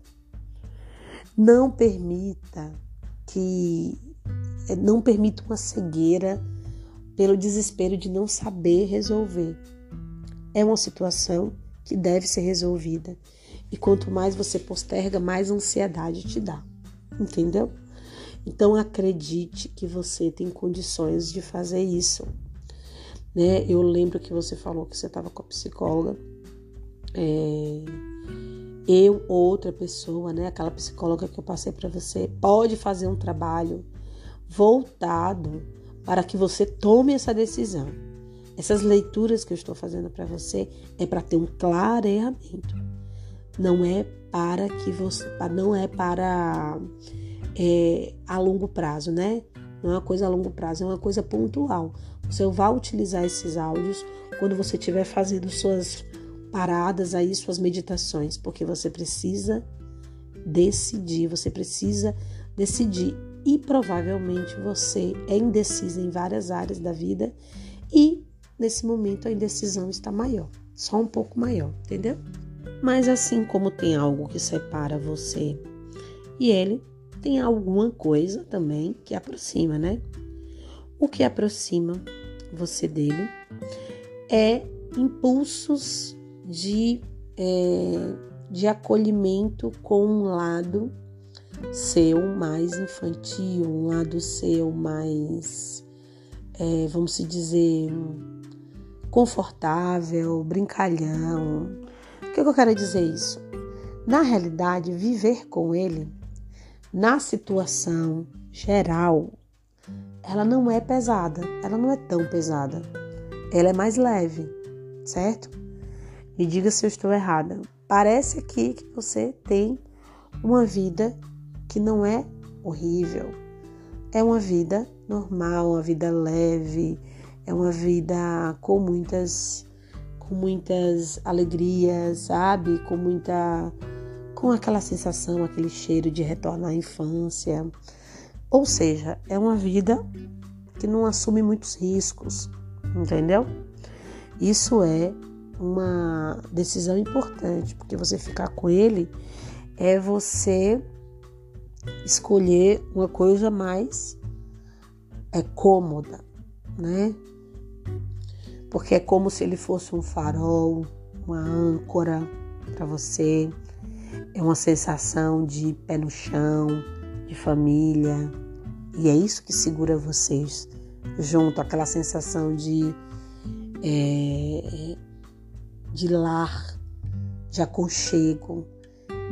Não 1.37 1.69
permita 1.69 2.71
que 3.25 3.97
não 4.77 5.01
permita 5.01 5.43
uma 5.43 5.57
cegueira 5.57 6.41
pelo 7.15 7.37
desespero 7.37 7.97
de 7.97 8.09
não 8.09 8.27
saber 8.27 8.85
resolver. 8.85 9.57
É 10.53 10.63
uma 10.63 10.77
situação 10.77 11.53
que 11.83 11.95
deve 11.95 12.27
ser 12.27 12.41
resolvida. 12.41 13.17
E 13.71 13.77
quanto 13.77 14.09
mais 14.09 14.35
você 14.35 14.57
posterga, 14.57 15.19
mais 15.19 15.51
ansiedade 15.51 16.23
te 16.23 16.39
dá. 16.39 16.63
Entendeu? 17.19 17.71
Então 18.45 18.75
acredite 18.75 19.67
que 19.69 19.85
você 19.85 20.31
tem 20.31 20.49
condições 20.49 21.31
de 21.31 21.41
fazer 21.41 21.83
isso. 21.83 22.27
Né? 23.35 23.65
Eu 23.67 23.81
lembro 23.81 24.19
que 24.19 24.33
você 24.33 24.55
falou 24.55 24.85
que 24.85 24.97
você 24.97 25.07
estava 25.07 25.29
com 25.29 25.41
a 25.41 25.45
psicóloga. 25.45 26.17
É, 27.13 27.83
eu, 28.87 29.23
outra 29.27 29.71
pessoa, 29.71 30.33
né? 30.33 30.47
Aquela 30.47 30.71
psicóloga 30.71 31.27
que 31.27 31.39
eu 31.39 31.43
passei 31.43 31.71
para 31.71 31.87
você, 31.87 32.27
pode 32.41 32.75
fazer 32.75 33.07
um 33.07 33.15
trabalho 33.15 33.85
voltado 34.47 35.61
para 36.03 36.23
que 36.23 36.35
você 36.35 36.65
tome 36.65 37.13
essa 37.13 37.33
decisão. 37.33 38.08
Essas 38.59 38.81
leituras 38.81 39.45
que 39.45 39.53
eu 39.53 39.55
estou 39.55 39.73
fazendo 39.73 40.09
para 40.09 40.25
você 40.25 40.67
é 40.97 41.05
para 41.05 41.21
ter 41.21 41.37
um 41.37 41.45
clareamento. 41.45 42.75
Não 43.57 43.85
é 43.85 44.03
para 44.29 44.67
que 44.67 44.91
você, 44.91 45.25
não 45.49 45.73
é 45.73 45.87
para 45.87 46.77
é, 47.57 48.13
a 48.27 48.37
longo 48.37 48.67
prazo, 48.67 49.13
né? 49.13 49.43
Não 49.81 49.91
é 49.91 49.93
uma 49.93 50.01
coisa 50.01 50.25
a 50.25 50.29
longo 50.29 50.51
prazo, 50.51 50.83
é 50.83 50.87
uma 50.87 50.97
coisa 50.97 51.23
pontual. 51.23 51.93
Você 52.29 52.45
vai 52.47 52.69
utilizar 52.75 53.23
esses 53.23 53.55
áudios 53.55 54.05
quando 54.39 54.57
você 54.57 54.75
estiver 54.75 55.05
fazendo 55.05 55.49
suas 55.49 56.03
paradas 56.51 57.15
aí, 57.15 57.33
suas 57.33 57.59
meditações, 57.59 58.37
porque 58.37 58.65
você 58.65 58.89
precisa 58.89 59.63
decidir, 60.45 61.27
você 61.27 61.49
precisa 61.49 62.13
decidir 62.57 63.15
e 63.45 63.57
provavelmente 63.57 64.53
você 64.59 65.13
é 65.29 65.37
indecisa 65.37 66.01
em 66.01 66.09
várias 66.09 66.51
áreas 66.51 66.77
da 66.77 66.91
vida 66.91 67.33
e 67.89 68.27
nesse 68.59 68.85
momento 68.85 69.27
a 69.27 69.31
indecisão 69.31 69.89
está 69.89 70.11
maior, 70.11 70.49
só 70.75 70.99
um 70.99 71.07
pouco 71.07 71.39
maior, 71.39 71.73
entendeu? 71.85 72.17
Mas 72.83 73.07
assim 73.07 73.43
como 73.45 73.71
tem 73.71 73.95
algo 73.95 74.27
que 74.27 74.39
separa 74.39 74.99
você 74.99 75.57
e 76.39 76.51
ele, 76.51 76.81
tem 77.21 77.39
alguma 77.39 77.91
coisa 77.91 78.43
também 78.43 78.95
que 79.03 79.13
aproxima, 79.13 79.77
né? 79.77 80.01
O 80.99 81.07
que 81.07 81.23
aproxima 81.23 81.93
você 82.53 82.87
dele 82.87 83.29
é 84.29 84.65
impulsos 84.97 86.17
de, 86.45 87.01
é, 87.37 88.13
de 88.49 88.67
acolhimento 88.67 89.71
com 89.81 90.05
um 90.05 90.23
lado 90.23 90.91
seu 91.71 92.25
mais 92.35 92.77
infantil, 92.77 93.65
um 93.65 93.87
lado 93.87 94.19
seu 94.19 94.71
mais, 94.71 95.85
é, 96.57 96.87
vamos 96.87 97.13
se 97.13 97.23
dizer, 97.23 97.91
confortável, 99.09 100.43
brincalhão. 100.43 101.69
O 102.21 102.33
que, 102.33 102.39
eu 102.39 102.53
quero 102.53 102.75
dizer 102.75 103.01
isso? 103.01 103.41
Na 104.05 104.21
realidade, 104.21 104.91
viver 104.91 105.47
com 105.47 105.73
ele, 105.73 106.11
na 106.93 107.19
situação 107.19 108.25
geral, 108.51 109.33
ela 110.23 110.45
não 110.45 110.69
é 110.69 110.79
pesada, 110.79 111.41
ela 111.63 111.77
não 111.77 111.91
é 111.91 111.97
tão 111.97 112.27
pesada. 112.29 112.81
Ela 113.51 113.69
é 113.69 113.73
mais 113.73 113.97
leve, 113.97 114.47
certo? 115.03 115.49
Me 116.37 116.45
diga 116.45 116.69
se 116.71 116.85
eu 116.85 116.87
estou 116.87 117.11
errada. 117.11 117.59
Parece 117.87 118.39
aqui 118.39 118.73
que 118.73 118.85
você 118.93 119.33
tem 119.43 119.79
uma 120.43 120.65
vida 120.65 121.17
que 121.67 121.79
não 121.79 122.05
é 122.05 122.23
horrível. 122.63 123.31
É 124.11 124.23
uma 124.23 124.39
vida 124.39 124.87
normal, 125.07 125.71
uma 125.71 125.81
vida 125.81 126.11
leve, 126.11 126.99
é 127.49 127.53
uma 127.53 127.71
vida 127.71 128.55
com 128.61 128.79
muitas 128.79 129.67
com 130.19 130.35
muitas 130.35 131.19
alegrias, 131.25 132.19
sabe? 132.19 132.77
Com 132.87 132.95
muita 132.95 133.73
com 134.35 134.51
aquela 134.51 134.79
sensação, 134.79 135.43
aquele 135.43 135.67
cheiro 135.67 136.11
de 136.11 136.21
retornar 136.21 136.69
à 136.69 136.73
infância. 136.73 137.65
Ou 138.51 138.67
seja, 138.67 139.19
é 139.27 139.37
uma 139.37 139.55
vida 139.55 139.97
que 140.79 140.85
não 140.85 141.07
assume 141.07 141.41
muitos 141.41 141.73
riscos, 141.73 142.47
entendeu? 142.95 143.47
Isso 144.39 144.83
é 144.83 145.11
uma 145.59 146.39
decisão 146.51 146.99
importante, 146.99 147.75
porque 147.75 147.97
você 147.97 148.19
ficar 148.19 148.49
com 148.49 148.69
ele 148.69 149.09
é 149.75 149.99
você 149.99 150.79
escolher 152.05 152.83
uma 152.93 153.07
coisa 153.07 153.49
mais 153.49 154.15
é 155.31 155.41
cômoda, 155.41 156.23
né? 156.77 157.13
Porque 158.69 158.95
é 158.95 158.99
como 158.99 159.29
se 159.29 159.43
ele 159.43 159.57
fosse 159.57 159.95
um 159.95 160.01
farol, 160.01 160.85
uma 161.25 161.39
âncora 161.39 162.27
para 162.75 162.85
você. 162.85 163.49
É 164.33 164.41
uma 164.41 164.55
sensação 164.55 165.45
de 165.45 165.73
pé 165.87 165.97
no 165.97 166.09
chão, 166.09 166.67
de 167.27 167.35
família. 167.35 168.31
E 168.97 169.07
é 169.07 169.15
isso 169.15 169.43
que 169.43 169.53
segura 169.53 169.97
vocês, 169.97 170.67
junto 171.17 171.61
àquela 171.61 171.85
sensação 171.85 172.55
de, 172.55 172.93
é, 173.83 174.97
de 175.93 176.07
lar, 176.07 176.77
de 177.49 177.61
aconchego, 177.61 178.67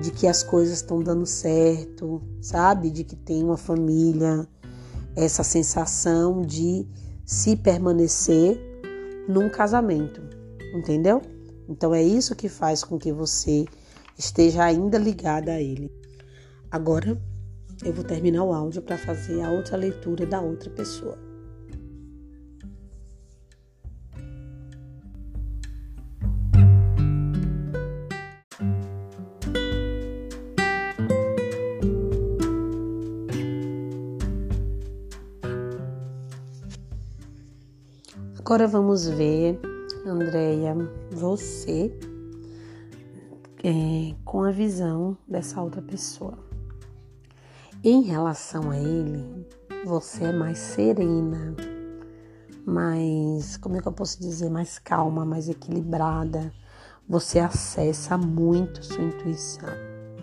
de 0.01 0.12
que 0.12 0.27
as 0.27 0.44
coisas 0.44 0.77
estão 0.77 1.01
dando 1.01 1.25
certo, 1.25 2.22
sabe? 2.41 2.89
De 2.89 3.03
que 3.03 3.15
tem 3.15 3.44
uma 3.44 3.58
família, 3.58 4.48
essa 5.15 5.44
sensação 5.44 6.44
de 6.44 6.88
se 7.25 7.56
permanecer 7.56 8.66
num 9.27 9.50
casamento, 9.50 10.22
entendeu? 10.74 11.22
Então 11.67 11.93
é 11.93 12.01
isso 12.01 12.36
que 12.36 12.48
faz 12.48 12.84
com 12.84 12.98
que 12.98 13.12
você 13.12 13.65
esteja 14.17 14.63
ainda 14.63 14.98
ligada 14.98 15.51
a 15.51 15.62
ele. 15.62 15.91
Agora 16.72 17.19
eu 17.84 17.93
vou 17.93 18.03
terminar 18.03 18.43
o 18.43 18.53
áudio 18.53 18.81
para 18.81 18.98
fazer 18.98 19.41
a 19.41 19.51
outra 19.51 19.77
leitura 19.77 20.25
da 20.25 20.41
outra 20.41 20.69
pessoa. 20.69 21.26
Agora 38.48 38.66
vamos 38.66 39.06
ver, 39.06 39.60
Andréia, 40.06 40.74
você 41.12 41.92
é, 43.62 44.16
com 44.24 44.42
a 44.42 44.51
visão 44.51 45.18
dessa 45.27 45.62
outra 45.62 45.82
pessoa. 45.82 46.39
Em 47.84 48.04
relação 48.04 48.72
a 48.72 48.80
ele, 48.80 49.46
você 49.84 50.24
é 50.24 50.32
mais 50.32 50.60
serena, 50.60 51.54
mais, 52.66 53.58
como 53.58 53.75
é 53.75 53.82
que 53.82 53.88
eu 53.89 53.92
posso 53.92 54.18
dizer, 54.18 54.50
mais 54.50 54.80
calma, 54.80 55.25
mais 55.25 55.50
equilibrada. 55.50 56.54
você 57.06 57.39
acessa 57.39 58.18
muito 58.18 58.82
sua 58.82 59.04
intuição, 59.04 59.74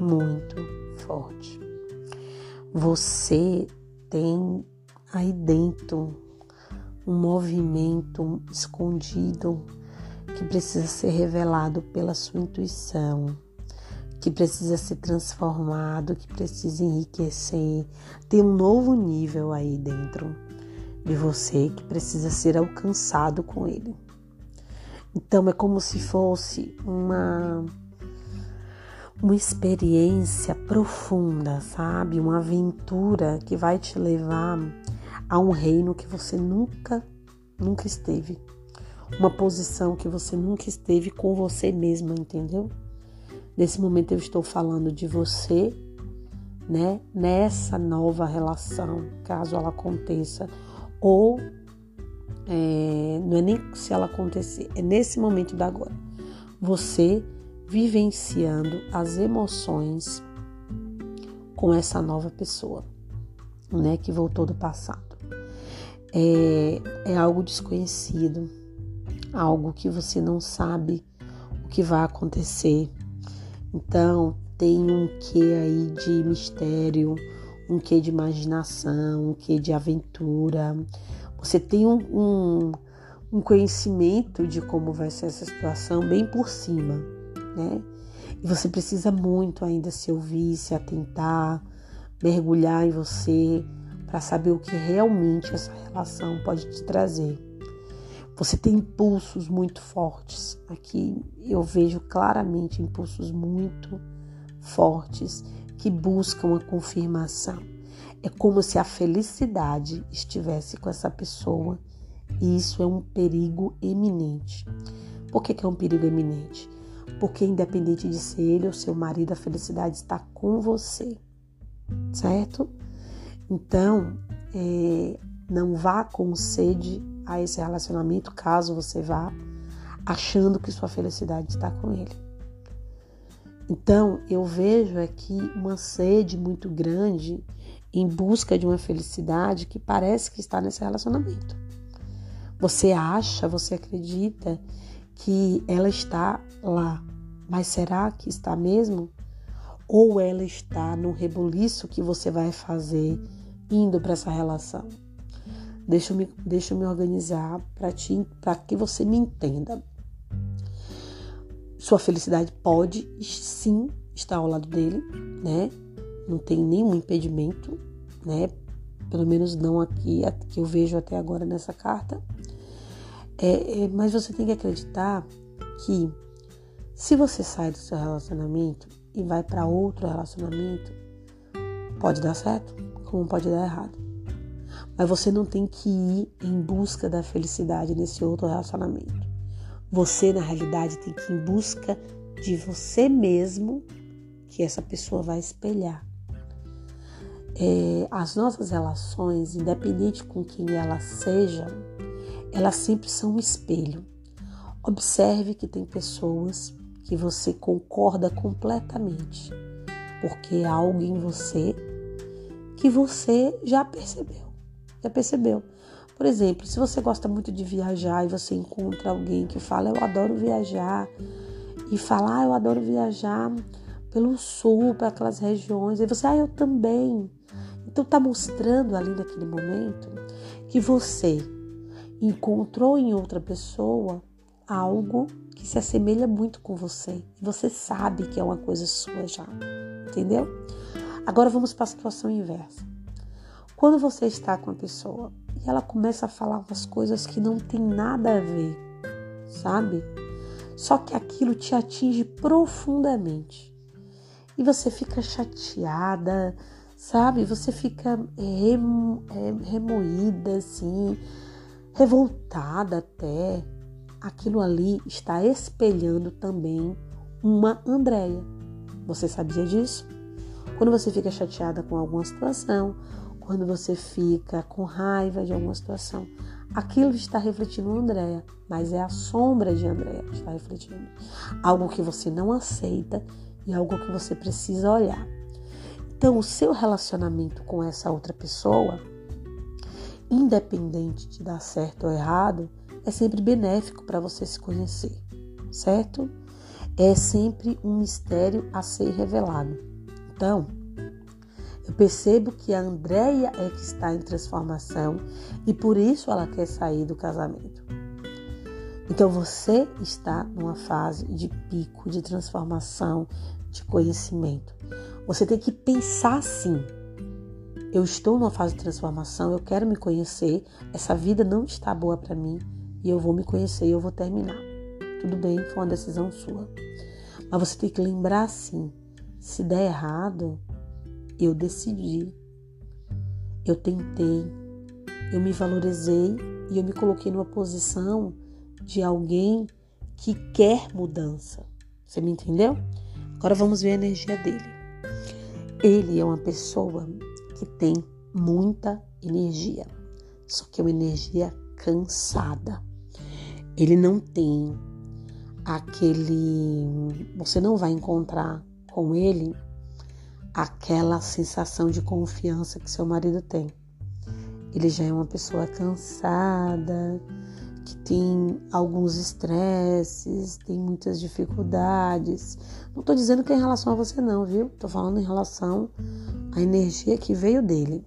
muito 0.01 0.57
forte. 0.97 1.61
Você 2.73 3.67
tem 4.09 4.65
aí 5.13 5.31
dentro 5.31 6.24
um 7.07 7.15
movimento 7.15 8.43
escondido 8.51 9.63
que 10.37 10.45
precisa 10.45 10.87
ser 10.87 11.11
revelado 11.11 11.83
pela 11.83 12.15
sua 12.15 12.41
intuição, 12.41 13.37
que 14.21 14.31
precisa 14.31 14.77
ser 14.77 14.97
transformado, 14.97 16.17
que 16.17 16.27
precisa 16.27 16.83
enriquecer, 16.83 17.87
tem 18.29 18.43
um 18.43 18.55
novo 18.55 18.95
nível 18.95 19.53
aí 19.53 19.77
dentro 19.77 20.35
de 21.05 21.15
você 21.15 21.71
que 21.71 21.85
precisa 21.85 22.31
ser 22.31 22.57
alcançado 22.57 23.43
com 23.43 23.69
ele. 23.69 23.95
Então 25.15 25.49
é 25.49 25.53
como 25.53 25.81
se 25.81 26.01
fosse 26.01 26.77
uma 26.85 27.65
uma 29.23 29.35
experiência 29.35 30.55
profunda, 30.55 31.61
sabe? 31.61 32.19
Uma 32.19 32.39
aventura 32.39 33.39
que 33.45 33.57
vai 33.57 33.79
te 33.79 33.99
levar 33.99 34.59
a 35.35 35.39
um 35.41 35.51
reino 35.51 35.97
que 35.97 36.07
você 36.07 36.37
nunca 36.37 37.05
nunca 37.59 37.89
esteve. 37.89 38.39
Uma 39.19 39.29
posição 39.29 39.97
que 39.97 40.09
você 40.09 40.37
nunca 40.37 40.69
esteve 40.69 41.11
com 41.11 41.35
você 41.35 41.73
mesma, 41.73 42.15
entendeu? 42.15 42.71
Nesse 43.57 43.81
momento 43.81 44.13
eu 44.13 44.19
estou 44.19 44.45
falando 44.45 44.93
de 44.93 45.09
você, 45.09 45.75
né? 46.69 47.01
Nessa 47.13 47.77
nova 47.77 48.25
relação, 48.25 49.07
caso 49.25 49.57
ela 49.57 49.71
aconteça, 49.71 50.49
ou 51.01 51.41
é, 52.47 53.21
não 53.25 53.37
é 53.37 53.43
nem 53.43 53.75
se 53.75 53.93
ela 53.93 54.07
acontecer, 54.07 54.71
é 54.77 54.83
nesse 54.83 55.19
momento 55.19 55.57
da 55.57 55.67
agora. 55.67 55.97
Você 56.61 57.25
vivenciando 57.67 58.83
as 58.93 59.19
emoções 59.19 60.23
com 61.57 61.75
essa 61.75 62.01
nova 62.01 62.31
pessoa, 62.31 62.85
né, 63.73 63.97
que 63.97 64.13
voltou 64.13 64.47
do 64.47 64.55
passado. 64.55 65.04
É, 66.17 67.11
é 67.11 67.17
algo 67.17 67.43
desconhecido, 67.43 68.49
algo 69.33 69.73
que 69.73 69.91
você 69.91 70.21
não 70.21 70.41
sabe 70.41 71.05
o 71.65 71.69
que 71.69 71.83
vai 71.83 72.05
acontecer. 72.05 72.89
Então, 73.75 74.37
tem 74.57 74.79
um 74.79 75.09
quê 75.19 75.43
aí 75.43 75.91
de 76.05 76.23
mistério, 76.23 77.17
um 77.69 77.81
quê 77.81 78.01
de 78.01 78.11
imaginação, 78.11 79.31
um 79.31 79.35
quê 79.35 79.59
de 79.59 79.73
aventura. 79.73 80.77
Você 81.37 81.59
tem 81.59 81.85
um, 81.85 81.99
um, 81.99 82.73
um 83.33 83.41
conhecimento 83.41 84.47
de 84.47 84.61
como 84.61 84.93
vai 84.93 85.11
ser 85.11 85.27
essa 85.27 85.45
situação 85.45 86.09
bem 86.09 86.25
por 86.25 86.49
cima, 86.49 86.95
né? 87.57 87.83
E 88.41 88.47
você 88.47 88.69
precisa 88.69 89.11
muito 89.11 89.65
ainda 89.65 89.91
se 89.91 90.13
ouvir, 90.13 90.57
se 90.57 90.75
atentar, 90.75 91.61
mergulhar 92.23 92.87
em 92.87 92.91
você 92.91 93.65
para 94.15 94.21
saber 94.21 94.53
o 94.53 94.61
que 94.61 94.71
realmente 94.71 95.53
essa 95.53 95.73
relação 95.73 96.41
pode 96.45 96.71
te 96.71 96.85
trazer. 96.85 97.37
Você 98.37 98.57
tem 98.57 98.75
impulsos 98.75 99.49
muito 99.49 99.83
fortes. 99.83 100.57
Aqui 100.69 101.21
eu 101.43 101.65
vejo 101.65 101.99
claramente 101.99 102.81
impulsos 102.81 103.33
muito 103.33 104.01
fortes 104.61 105.43
que 105.79 105.91
buscam 105.91 106.55
a 106.55 106.61
confirmação. 106.61 107.59
É 108.23 108.29
como 108.29 108.63
se 108.63 108.79
a 108.79 108.85
felicidade 108.85 110.07
estivesse 110.13 110.77
com 110.77 110.89
essa 110.89 111.11
pessoa 111.11 111.77
e 112.41 112.57
isso 112.57 112.85
é 112.85 112.87
um 112.87 113.01
perigo 113.01 113.77
eminente. 113.83 114.65
Por 115.33 115.43
que, 115.43 115.53
que 115.55 115.67
é 115.67 115.69
um 115.69 115.75
perigo 115.75 116.07
eminente? 116.07 116.71
Porque, 117.19 117.45
independente 117.45 118.09
de 118.09 118.19
ser 118.21 118.43
ele 118.43 118.69
ou 118.69 118.73
seu 118.73 118.95
marido, 118.95 119.33
a 119.33 119.37
felicidade 119.37 119.97
está 119.97 120.21
com 120.33 120.61
você, 120.61 121.19
certo? 122.13 122.71
Então, 123.51 124.17
é, 124.55 125.19
não 125.51 125.75
vá 125.75 126.05
com 126.05 126.35
sede 126.35 127.03
a 127.27 127.41
esse 127.41 127.61
relacionamento, 127.61 128.33
caso 128.33 128.75
você 128.75 129.01
vá 129.01 129.33
achando 130.05 130.59
que 130.59 130.71
sua 130.71 130.89
felicidade 130.89 131.51
está 131.51 131.71
com 131.71 131.93
ele. 131.93 132.17
Então, 133.69 134.21
eu 134.29 134.45
vejo 134.45 134.99
aqui 134.99 135.39
uma 135.57 135.77
sede 135.77 136.37
muito 136.37 136.69
grande 136.69 137.43
em 137.93 138.07
busca 138.07 138.59
de 138.59 138.67
uma 138.67 138.77
felicidade 138.77 139.67
que 139.67 139.79
parece 139.79 140.31
que 140.31 140.41
está 140.41 140.61
nesse 140.61 140.81
relacionamento. 140.81 141.57
Você 142.59 142.93
acha, 142.93 143.49
você 143.49 143.75
acredita 143.75 144.61
que 145.15 145.63
ela 145.67 145.89
está 145.89 146.41
lá, 146.63 147.03
mas 147.49 147.67
será 147.67 148.11
que 148.11 148.29
está 148.29 148.55
mesmo? 148.57 149.11
Ou 149.87 150.21
ela 150.21 150.45
está 150.45 150.97
no 150.97 151.13
rebuliço 151.13 151.89
que 151.89 152.03
você 152.03 152.31
vai 152.31 152.51
fazer 152.53 153.19
indo 153.71 154.01
para 154.01 154.13
essa 154.13 154.31
relação? 154.31 154.89
Deixa 155.87 156.13
eu 156.13 156.17
me, 156.17 156.29
deixa 156.45 156.73
eu 156.73 156.79
me 156.79 156.87
organizar 156.87 157.61
para 157.75 157.93
que 158.57 158.77
você 158.77 159.05
me 159.05 159.19
entenda. 159.19 159.83
Sua 161.79 161.99
felicidade 161.99 162.51
pode 162.63 163.07
sim 163.23 163.91
estar 164.15 164.37
ao 164.37 164.47
lado 164.47 164.67
dele, 164.67 165.03
né? 165.43 165.71
Não 166.27 166.39
tem 166.39 166.65
nenhum 166.65 166.95
impedimento, 166.95 167.79
né? 168.25 168.49
Pelo 169.11 169.27
menos 169.27 169.55
não 169.55 169.81
aqui, 169.81 170.23
que 170.49 170.59
eu 170.59 170.65
vejo 170.65 170.97
até 170.97 171.19
agora 171.19 171.45
nessa 171.45 171.75
carta. 171.75 172.23
É, 173.37 173.83
é, 173.83 173.89
mas 173.89 174.15
você 174.15 174.33
tem 174.33 174.47
que 174.47 174.53
acreditar 174.53 175.27
que 175.85 176.11
se 176.95 177.17
você 177.17 177.43
sai 177.43 177.71
do 177.71 177.77
seu 177.77 177.99
relacionamento 177.99 178.89
e 179.15 179.23
vai 179.23 179.43
para 179.43 179.67
outro 179.67 180.09
relacionamento, 180.09 180.93
pode 182.01 182.21
dar 182.21 182.35
certo, 182.35 182.75
como 183.05 183.27
pode 183.27 183.49
dar 183.49 183.65
errado. 183.65 183.99
Mas 184.97 185.09
você 185.09 185.31
não 185.31 185.45
tem 185.45 185.67
que 185.67 185.89
ir 185.89 186.29
em 186.43 186.61
busca 186.61 187.09
da 187.09 187.23
felicidade 187.23 187.95
nesse 187.95 188.25
outro 188.25 188.47
relacionamento. 188.47 189.27
Você, 189.91 190.33
na 190.33 190.41
realidade, 190.41 190.99
tem 190.99 191.13
que 191.13 191.33
ir 191.33 191.37
em 191.37 191.45
busca 191.45 191.99
de 192.43 192.57
você 192.57 193.09
mesmo, 193.09 193.85
que 194.49 194.63
essa 194.63 194.83
pessoa 194.83 195.23
vai 195.23 195.39
espelhar. 195.39 196.05
É, 197.57 198.09
as 198.11 198.35
nossas 198.35 198.71
relações, 198.71 199.55
independente 199.55 200.25
com 200.25 200.45
quem 200.45 200.69
elas 200.71 201.05
sejam, 201.05 201.69
elas 202.53 202.77
sempre 202.77 203.09
são 203.09 203.37
um 203.37 203.39
espelho. 203.39 204.05
Observe 204.83 205.55
que 205.55 205.67
tem 205.67 205.85
pessoas 205.85 206.77
que 207.05 207.17
você 207.17 207.53
concorda 207.53 208.31
completamente, 208.31 209.51
porque 210.21 210.65
há 210.65 210.73
algo 210.73 211.03
em 211.03 211.19
você 211.19 211.75
que 212.77 212.89
você 212.89 213.59
já 213.63 213.85
percebeu. 213.85 214.53
Já 215.03 215.11
percebeu? 215.11 215.63
Por 216.17 216.27
exemplo, 216.27 216.67
se 216.67 216.79
você 216.79 217.01
gosta 217.01 217.29
muito 217.29 217.53
de 217.53 217.65
viajar 217.65 218.25
e 218.25 218.29
você 218.29 218.55
encontra 218.55 219.11
alguém 219.11 219.47
que 219.47 219.59
fala 219.59 219.91
eu 219.91 220.03
adoro 220.03 220.35
viajar 220.35 221.09
e 221.91 221.99
fala 221.99 222.41
ah, 222.41 222.45
eu 222.45 222.53
adoro 222.53 222.81
viajar 222.81 223.53
pelo 224.11 224.39
sul, 224.39 224.95
para 224.95 225.09
aquelas 225.09 225.41
regiões, 225.41 226.01
e 226.01 226.07
você 226.07 226.27
ah, 226.27 226.37
eu 226.37 226.49
também. 226.49 227.31
Então 227.87 228.05
tá 228.05 228.19
mostrando 228.19 228.97
ali 228.97 229.11
naquele 229.11 229.45
momento 229.45 230.09
que 230.69 230.81
você 230.81 231.39
encontrou 232.21 232.97
em 232.97 233.13
outra 233.13 233.41
pessoa 233.41 234.23
algo 234.67 235.27
que 235.55 235.67
se 235.67 235.79
assemelha 235.79 236.27
muito 236.27 236.61
com 236.61 236.75
você. 236.75 237.25
E 237.41 237.45
você 237.45 237.69
sabe 237.71 238.29
que 238.29 238.41
é 238.41 238.45
uma 238.45 238.57
coisa 238.57 238.87
sua 238.87 239.27
já. 239.27 239.47
Entendeu? 240.09 240.47
Agora 241.27 241.49
vamos 241.49 241.73
para 241.73 241.85
a 241.85 241.87
situação 241.87 242.31
inversa. 242.31 242.85
Quando 243.77 243.99
você 243.99 244.27
está 244.27 244.57
com 244.57 244.71
a 244.71 244.75
pessoa 244.75 245.33
e 245.63 245.69
ela 245.69 245.83
começa 245.83 246.27
a 246.27 246.29
falar 246.29 246.59
umas 246.59 246.87
coisas 246.87 247.27
que 247.27 247.41
não 247.41 247.59
tem 247.59 247.81
nada 247.81 248.37
a 248.37 248.41
ver, 248.41 248.77
sabe? 249.47 250.03
Só 250.77 250.99
que 250.99 251.15
aquilo 251.15 251.55
te 251.55 251.75
atinge 251.75 252.25
profundamente. 252.25 253.75
E 254.57 254.63
você 254.63 254.91
fica 254.91 255.21
chateada, 255.21 256.55
sabe? 256.97 257.45
Você 257.45 257.73
fica 257.73 258.19
remo, 258.39 259.25
é, 259.31 259.71
remoída, 259.71 260.57
assim, 260.57 261.19
revoltada 261.93 262.99
até. 262.99 263.65
Aquilo 264.25 264.63
ali 264.63 265.03
está 265.05 265.45
espelhando 265.45 266.31
também 266.31 266.97
uma 267.43 267.83
Andréia. 267.87 268.43
Você 269.07 269.29
sabia 269.29 269.67
disso? 269.67 270.09
Quando 270.79 270.91
você 270.91 271.11
fica 271.11 271.31
chateada 271.31 271.83
com 271.83 271.95
alguma 271.95 272.25
situação, 272.25 272.97
quando 273.39 273.67
você 273.67 273.95
fica 273.95 274.63
com 274.63 274.85
raiva 274.85 275.45
de 275.45 275.53
alguma 275.53 275.75
situação, 275.75 276.27
aquilo 276.75 277.11
está 277.11 277.37
refletindo 277.37 277.93
Andréia, 277.93 278.43
mas 278.67 278.95
é 278.95 279.03
a 279.03 279.11
sombra 279.11 279.75
de 279.75 279.87
Andréia 279.87 280.23
que 280.23 280.37
está 280.37 280.53
refletindo. 280.53 281.07
Algo 281.63 281.87
que 281.91 282.01
você 282.01 282.31
não 282.31 282.51
aceita 282.51 283.23
e 283.67 283.75
algo 283.75 283.99
que 283.99 284.11
você 284.11 284.35
precisa 284.35 284.91
olhar. 284.91 285.29
Então, 286.17 286.39
o 286.39 286.43
seu 286.43 286.73
relacionamento 286.73 287.63
com 287.65 287.85
essa 287.85 288.11
outra 288.11 288.33
pessoa, 288.33 288.99
independente 290.31 291.29
de 291.29 291.43
dar 291.43 291.61
certo 291.61 292.07
ou 292.07 292.13
errado, 292.15 292.71
é 293.05 293.11
sempre 293.11 293.43
benéfico 293.43 294.05
para 294.05 294.21
você 294.21 294.47
se 294.47 294.59
conhecer, 294.59 295.17
certo? 295.71 296.31
É 296.97 297.15
sempre 297.15 297.79
um 297.83 297.99
mistério 297.99 298.69
a 298.73 298.83
ser 298.83 299.11
revelado. 299.11 299.77
Então, 300.35 300.67
eu 301.87 301.93
percebo 301.93 302.53
que 302.53 302.73
a 302.73 302.81
Andréia 302.81 303.53
é 303.59 303.69
que 303.69 303.81
está 303.81 304.13
em 304.15 304.21
transformação 304.21 305.19
e 305.67 305.75
por 305.75 305.97
isso 305.97 306.31
ela 306.31 306.47
quer 306.47 306.67
sair 306.67 307.05
do 307.05 307.15
casamento. 307.15 307.85
Então 309.11 309.29
você 309.29 309.87
está 310.01 310.45
numa 310.45 310.75
fase 310.75 311.27
de 311.27 311.49
pico 311.69 312.09
de 312.09 312.23
transformação, 312.23 313.29
de 313.71 313.85
conhecimento. 313.85 314.75
Você 315.27 315.45
tem 315.45 315.59
que 315.59 315.71
pensar 315.71 316.39
assim: 316.39 316.83
eu 317.93 318.03
estou 318.03 318.39
numa 318.39 318.51
fase 318.51 318.75
de 318.75 318.81
transformação, 318.81 319.53
eu 319.53 319.59
quero 319.59 319.87
me 319.87 319.95
conhecer, 319.97 320.65
essa 320.91 321.15
vida 321.15 321.45
não 321.45 321.65
está 321.65 321.95
boa 321.95 322.17
para 322.17 322.35
mim 322.35 322.59
e 323.05 323.11
eu 323.11 323.21
vou 323.21 323.35
me 323.35 323.45
conhecer 323.45 323.87
e 323.87 323.91
eu 323.91 324.01
vou 324.01 324.11
terminar. 324.11 324.57
Tudo 325.21 325.37
bem, 325.37 325.59
foi 325.67 325.77
uma 325.77 325.87
decisão 325.87 326.33
sua. 326.33 326.69
Mas 327.51 327.69
você 327.69 327.79
tem 327.79 327.91
que 327.91 328.01
lembrar 328.01 328.45
assim: 328.45 328.91
se 329.39 329.63
der 329.63 329.87
errado, 329.87 330.59
eu 331.39 331.55
decidi, 331.55 332.35
eu 333.65 333.77
tentei, 333.77 334.51
eu 335.33 335.41
me 335.41 335.53
valorizei 335.53 336.35
e 336.71 336.79
eu 336.79 336.85
me 336.85 336.93
coloquei 336.93 337.31
numa 337.31 337.45
posição 337.45 338.33
de 338.83 339.03
alguém 339.03 339.67
que 340.17 340.35
quer 340.53 340.89
mudança. 340.95 341.65
Você 342.07 342.21
me 342.21 342.31
entendeu? 342.31 342.77
Agora 343.37 343.55
vamos 343.55 343.83
ver 343.83 343.91
a 343.91 343.95
energia 343.95 344.37
dele. 344.39 344.65
Ele 345.83 346.19
é 346.19 346.25
uma 346.25 346.39
pessoa 346.39 347.07
que 347.59 347.67
tem 347.67 347.93
muita 348.33 349.03
energia, 349.23 349.87
só 350.47 350.65
que 350.71 350.81
é 350.81 350.85
uma 350.85 350.91
energia 350.91 351.53
cansada. 351.77 352.83
Ele 353.77 353.97
não 353.97 354.21
tem 354.21 354.79
aquele. 355.65 357.27
Você 357.37 357.61
não 357.61 357.77
vai 357.77 357.91
encontrar 357.91 358.63
com 358.93 359.15
ele 359.15 359.55
aquela 360.53 361.21
sensação 361.21 361.91
de 361.91 362.01
confiança 362.01 362.79
que 362.79 362.89
seu 362.89 363.05
marido 363.05 363.43
tem. 363.43 363.73
Ele 364.73 364.89
já 364.89 365.05
é 365.05 365.13
uma 365.13 365.25
pessoa 365.25 365.67
cansada, 365.67 367.21
que 367.85 367.97
tem 367.99 368.61
alguns 368.73 369.17
estresses, 369.17 370.57
tem 370.59 370.79
muitas 370.79 371.21
dificuldades. 371.21 372.57
Não 372.95 373.01
estou 373.01 373.15
dizendo 373.15 373.43
que 373.43 373.53
é 373.53 373.57
em 373.57 373.61
relação 373.61 373.93
a 373.93 373.97
você, 373.97 374.21
não, 374.21 374.45
viu? 374.45 374.67
Estou 374.67 374.89
falando 374.89 375.19
em 375.19 375.25
relação 375.25 375.91
à 376.53 376.61
energia 376.61 377.19
que 377.19 377.35
veio 377.35 377.63
dele. 377.63 378.05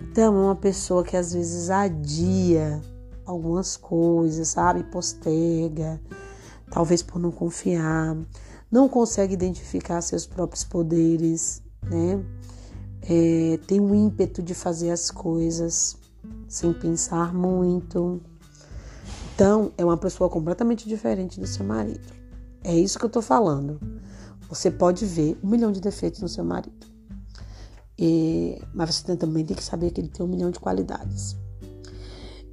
Então, 0.00 0.36
é 0.36 0.44
uma 0.44 0.56
pessoa 0.56 1.04
que 1.04 1.16
às 1.16 1.32
vezes 1.32 1.68
adia 1.70 2.80
algumas 3.26 3.76
coisas, 3.76 4.48
sabe? 4.48 4.84
Posterga, 4.84 6.00
talvez 6.70 7.02
por 7.02 7.18
não 7.18 7.30
confiar 7.30 8.16
não 8.70 8.88
consegue 8.88 9.34
identificar 9.34 10.00
seus 10.00 10.26
próprios 10.26 10.64
poderes, 10.64 11.62
né? 11.82 12.22
É, 13.02 13.58
tem 13.66 13.80
o 13.80 13.94
ímpeto 13.94 14.42
de 14.42 14.54
fazer 14.54 14.90
as 14.90 15.10
coisas 15.10 15.96
sem 16.48 16.72
pensar 16.72 17.32
muito. 17.32 18.20
Então, 19.34 19.72
é 19.78 19.84
uma 19.84 19.96
pessoa 19.96 20.28
completamente 20.28 20.88
diferente 20.88 21.38
do 21.38 21.46
seu 21.46 21.64
marido. 21.64 22.12
É 22.64 22.74
isso 22.74 22.98
que 22.98 23.04
eu 23.04 23.10
tô 23.10 23.22
falando. 23.22 23.80
Você 24.48 24.70
pode 24.70 25.06
ver 25.06 25.38
um 25.42 25.48
milhão 25.48 25.70
de 25.70 25.80
defeitos 25.80 26.20
no 26.20 26.28
seu 26.28 26.44
marido. 26.44 26.86
E, 27.98 28.60
mas 28.74 28.96
você 28.96 29.16
também 29.16 29.44
tem 29.44 29.56
que 29.56 29.62
saber 29.62 29.90
que 29.90 30.00
ele 30.00 30.08
tem 30.08 30.26
um 30.26 30.28
milhão 30.28 30.50
de 30.50 30.58
qualidades. 30.58 31.36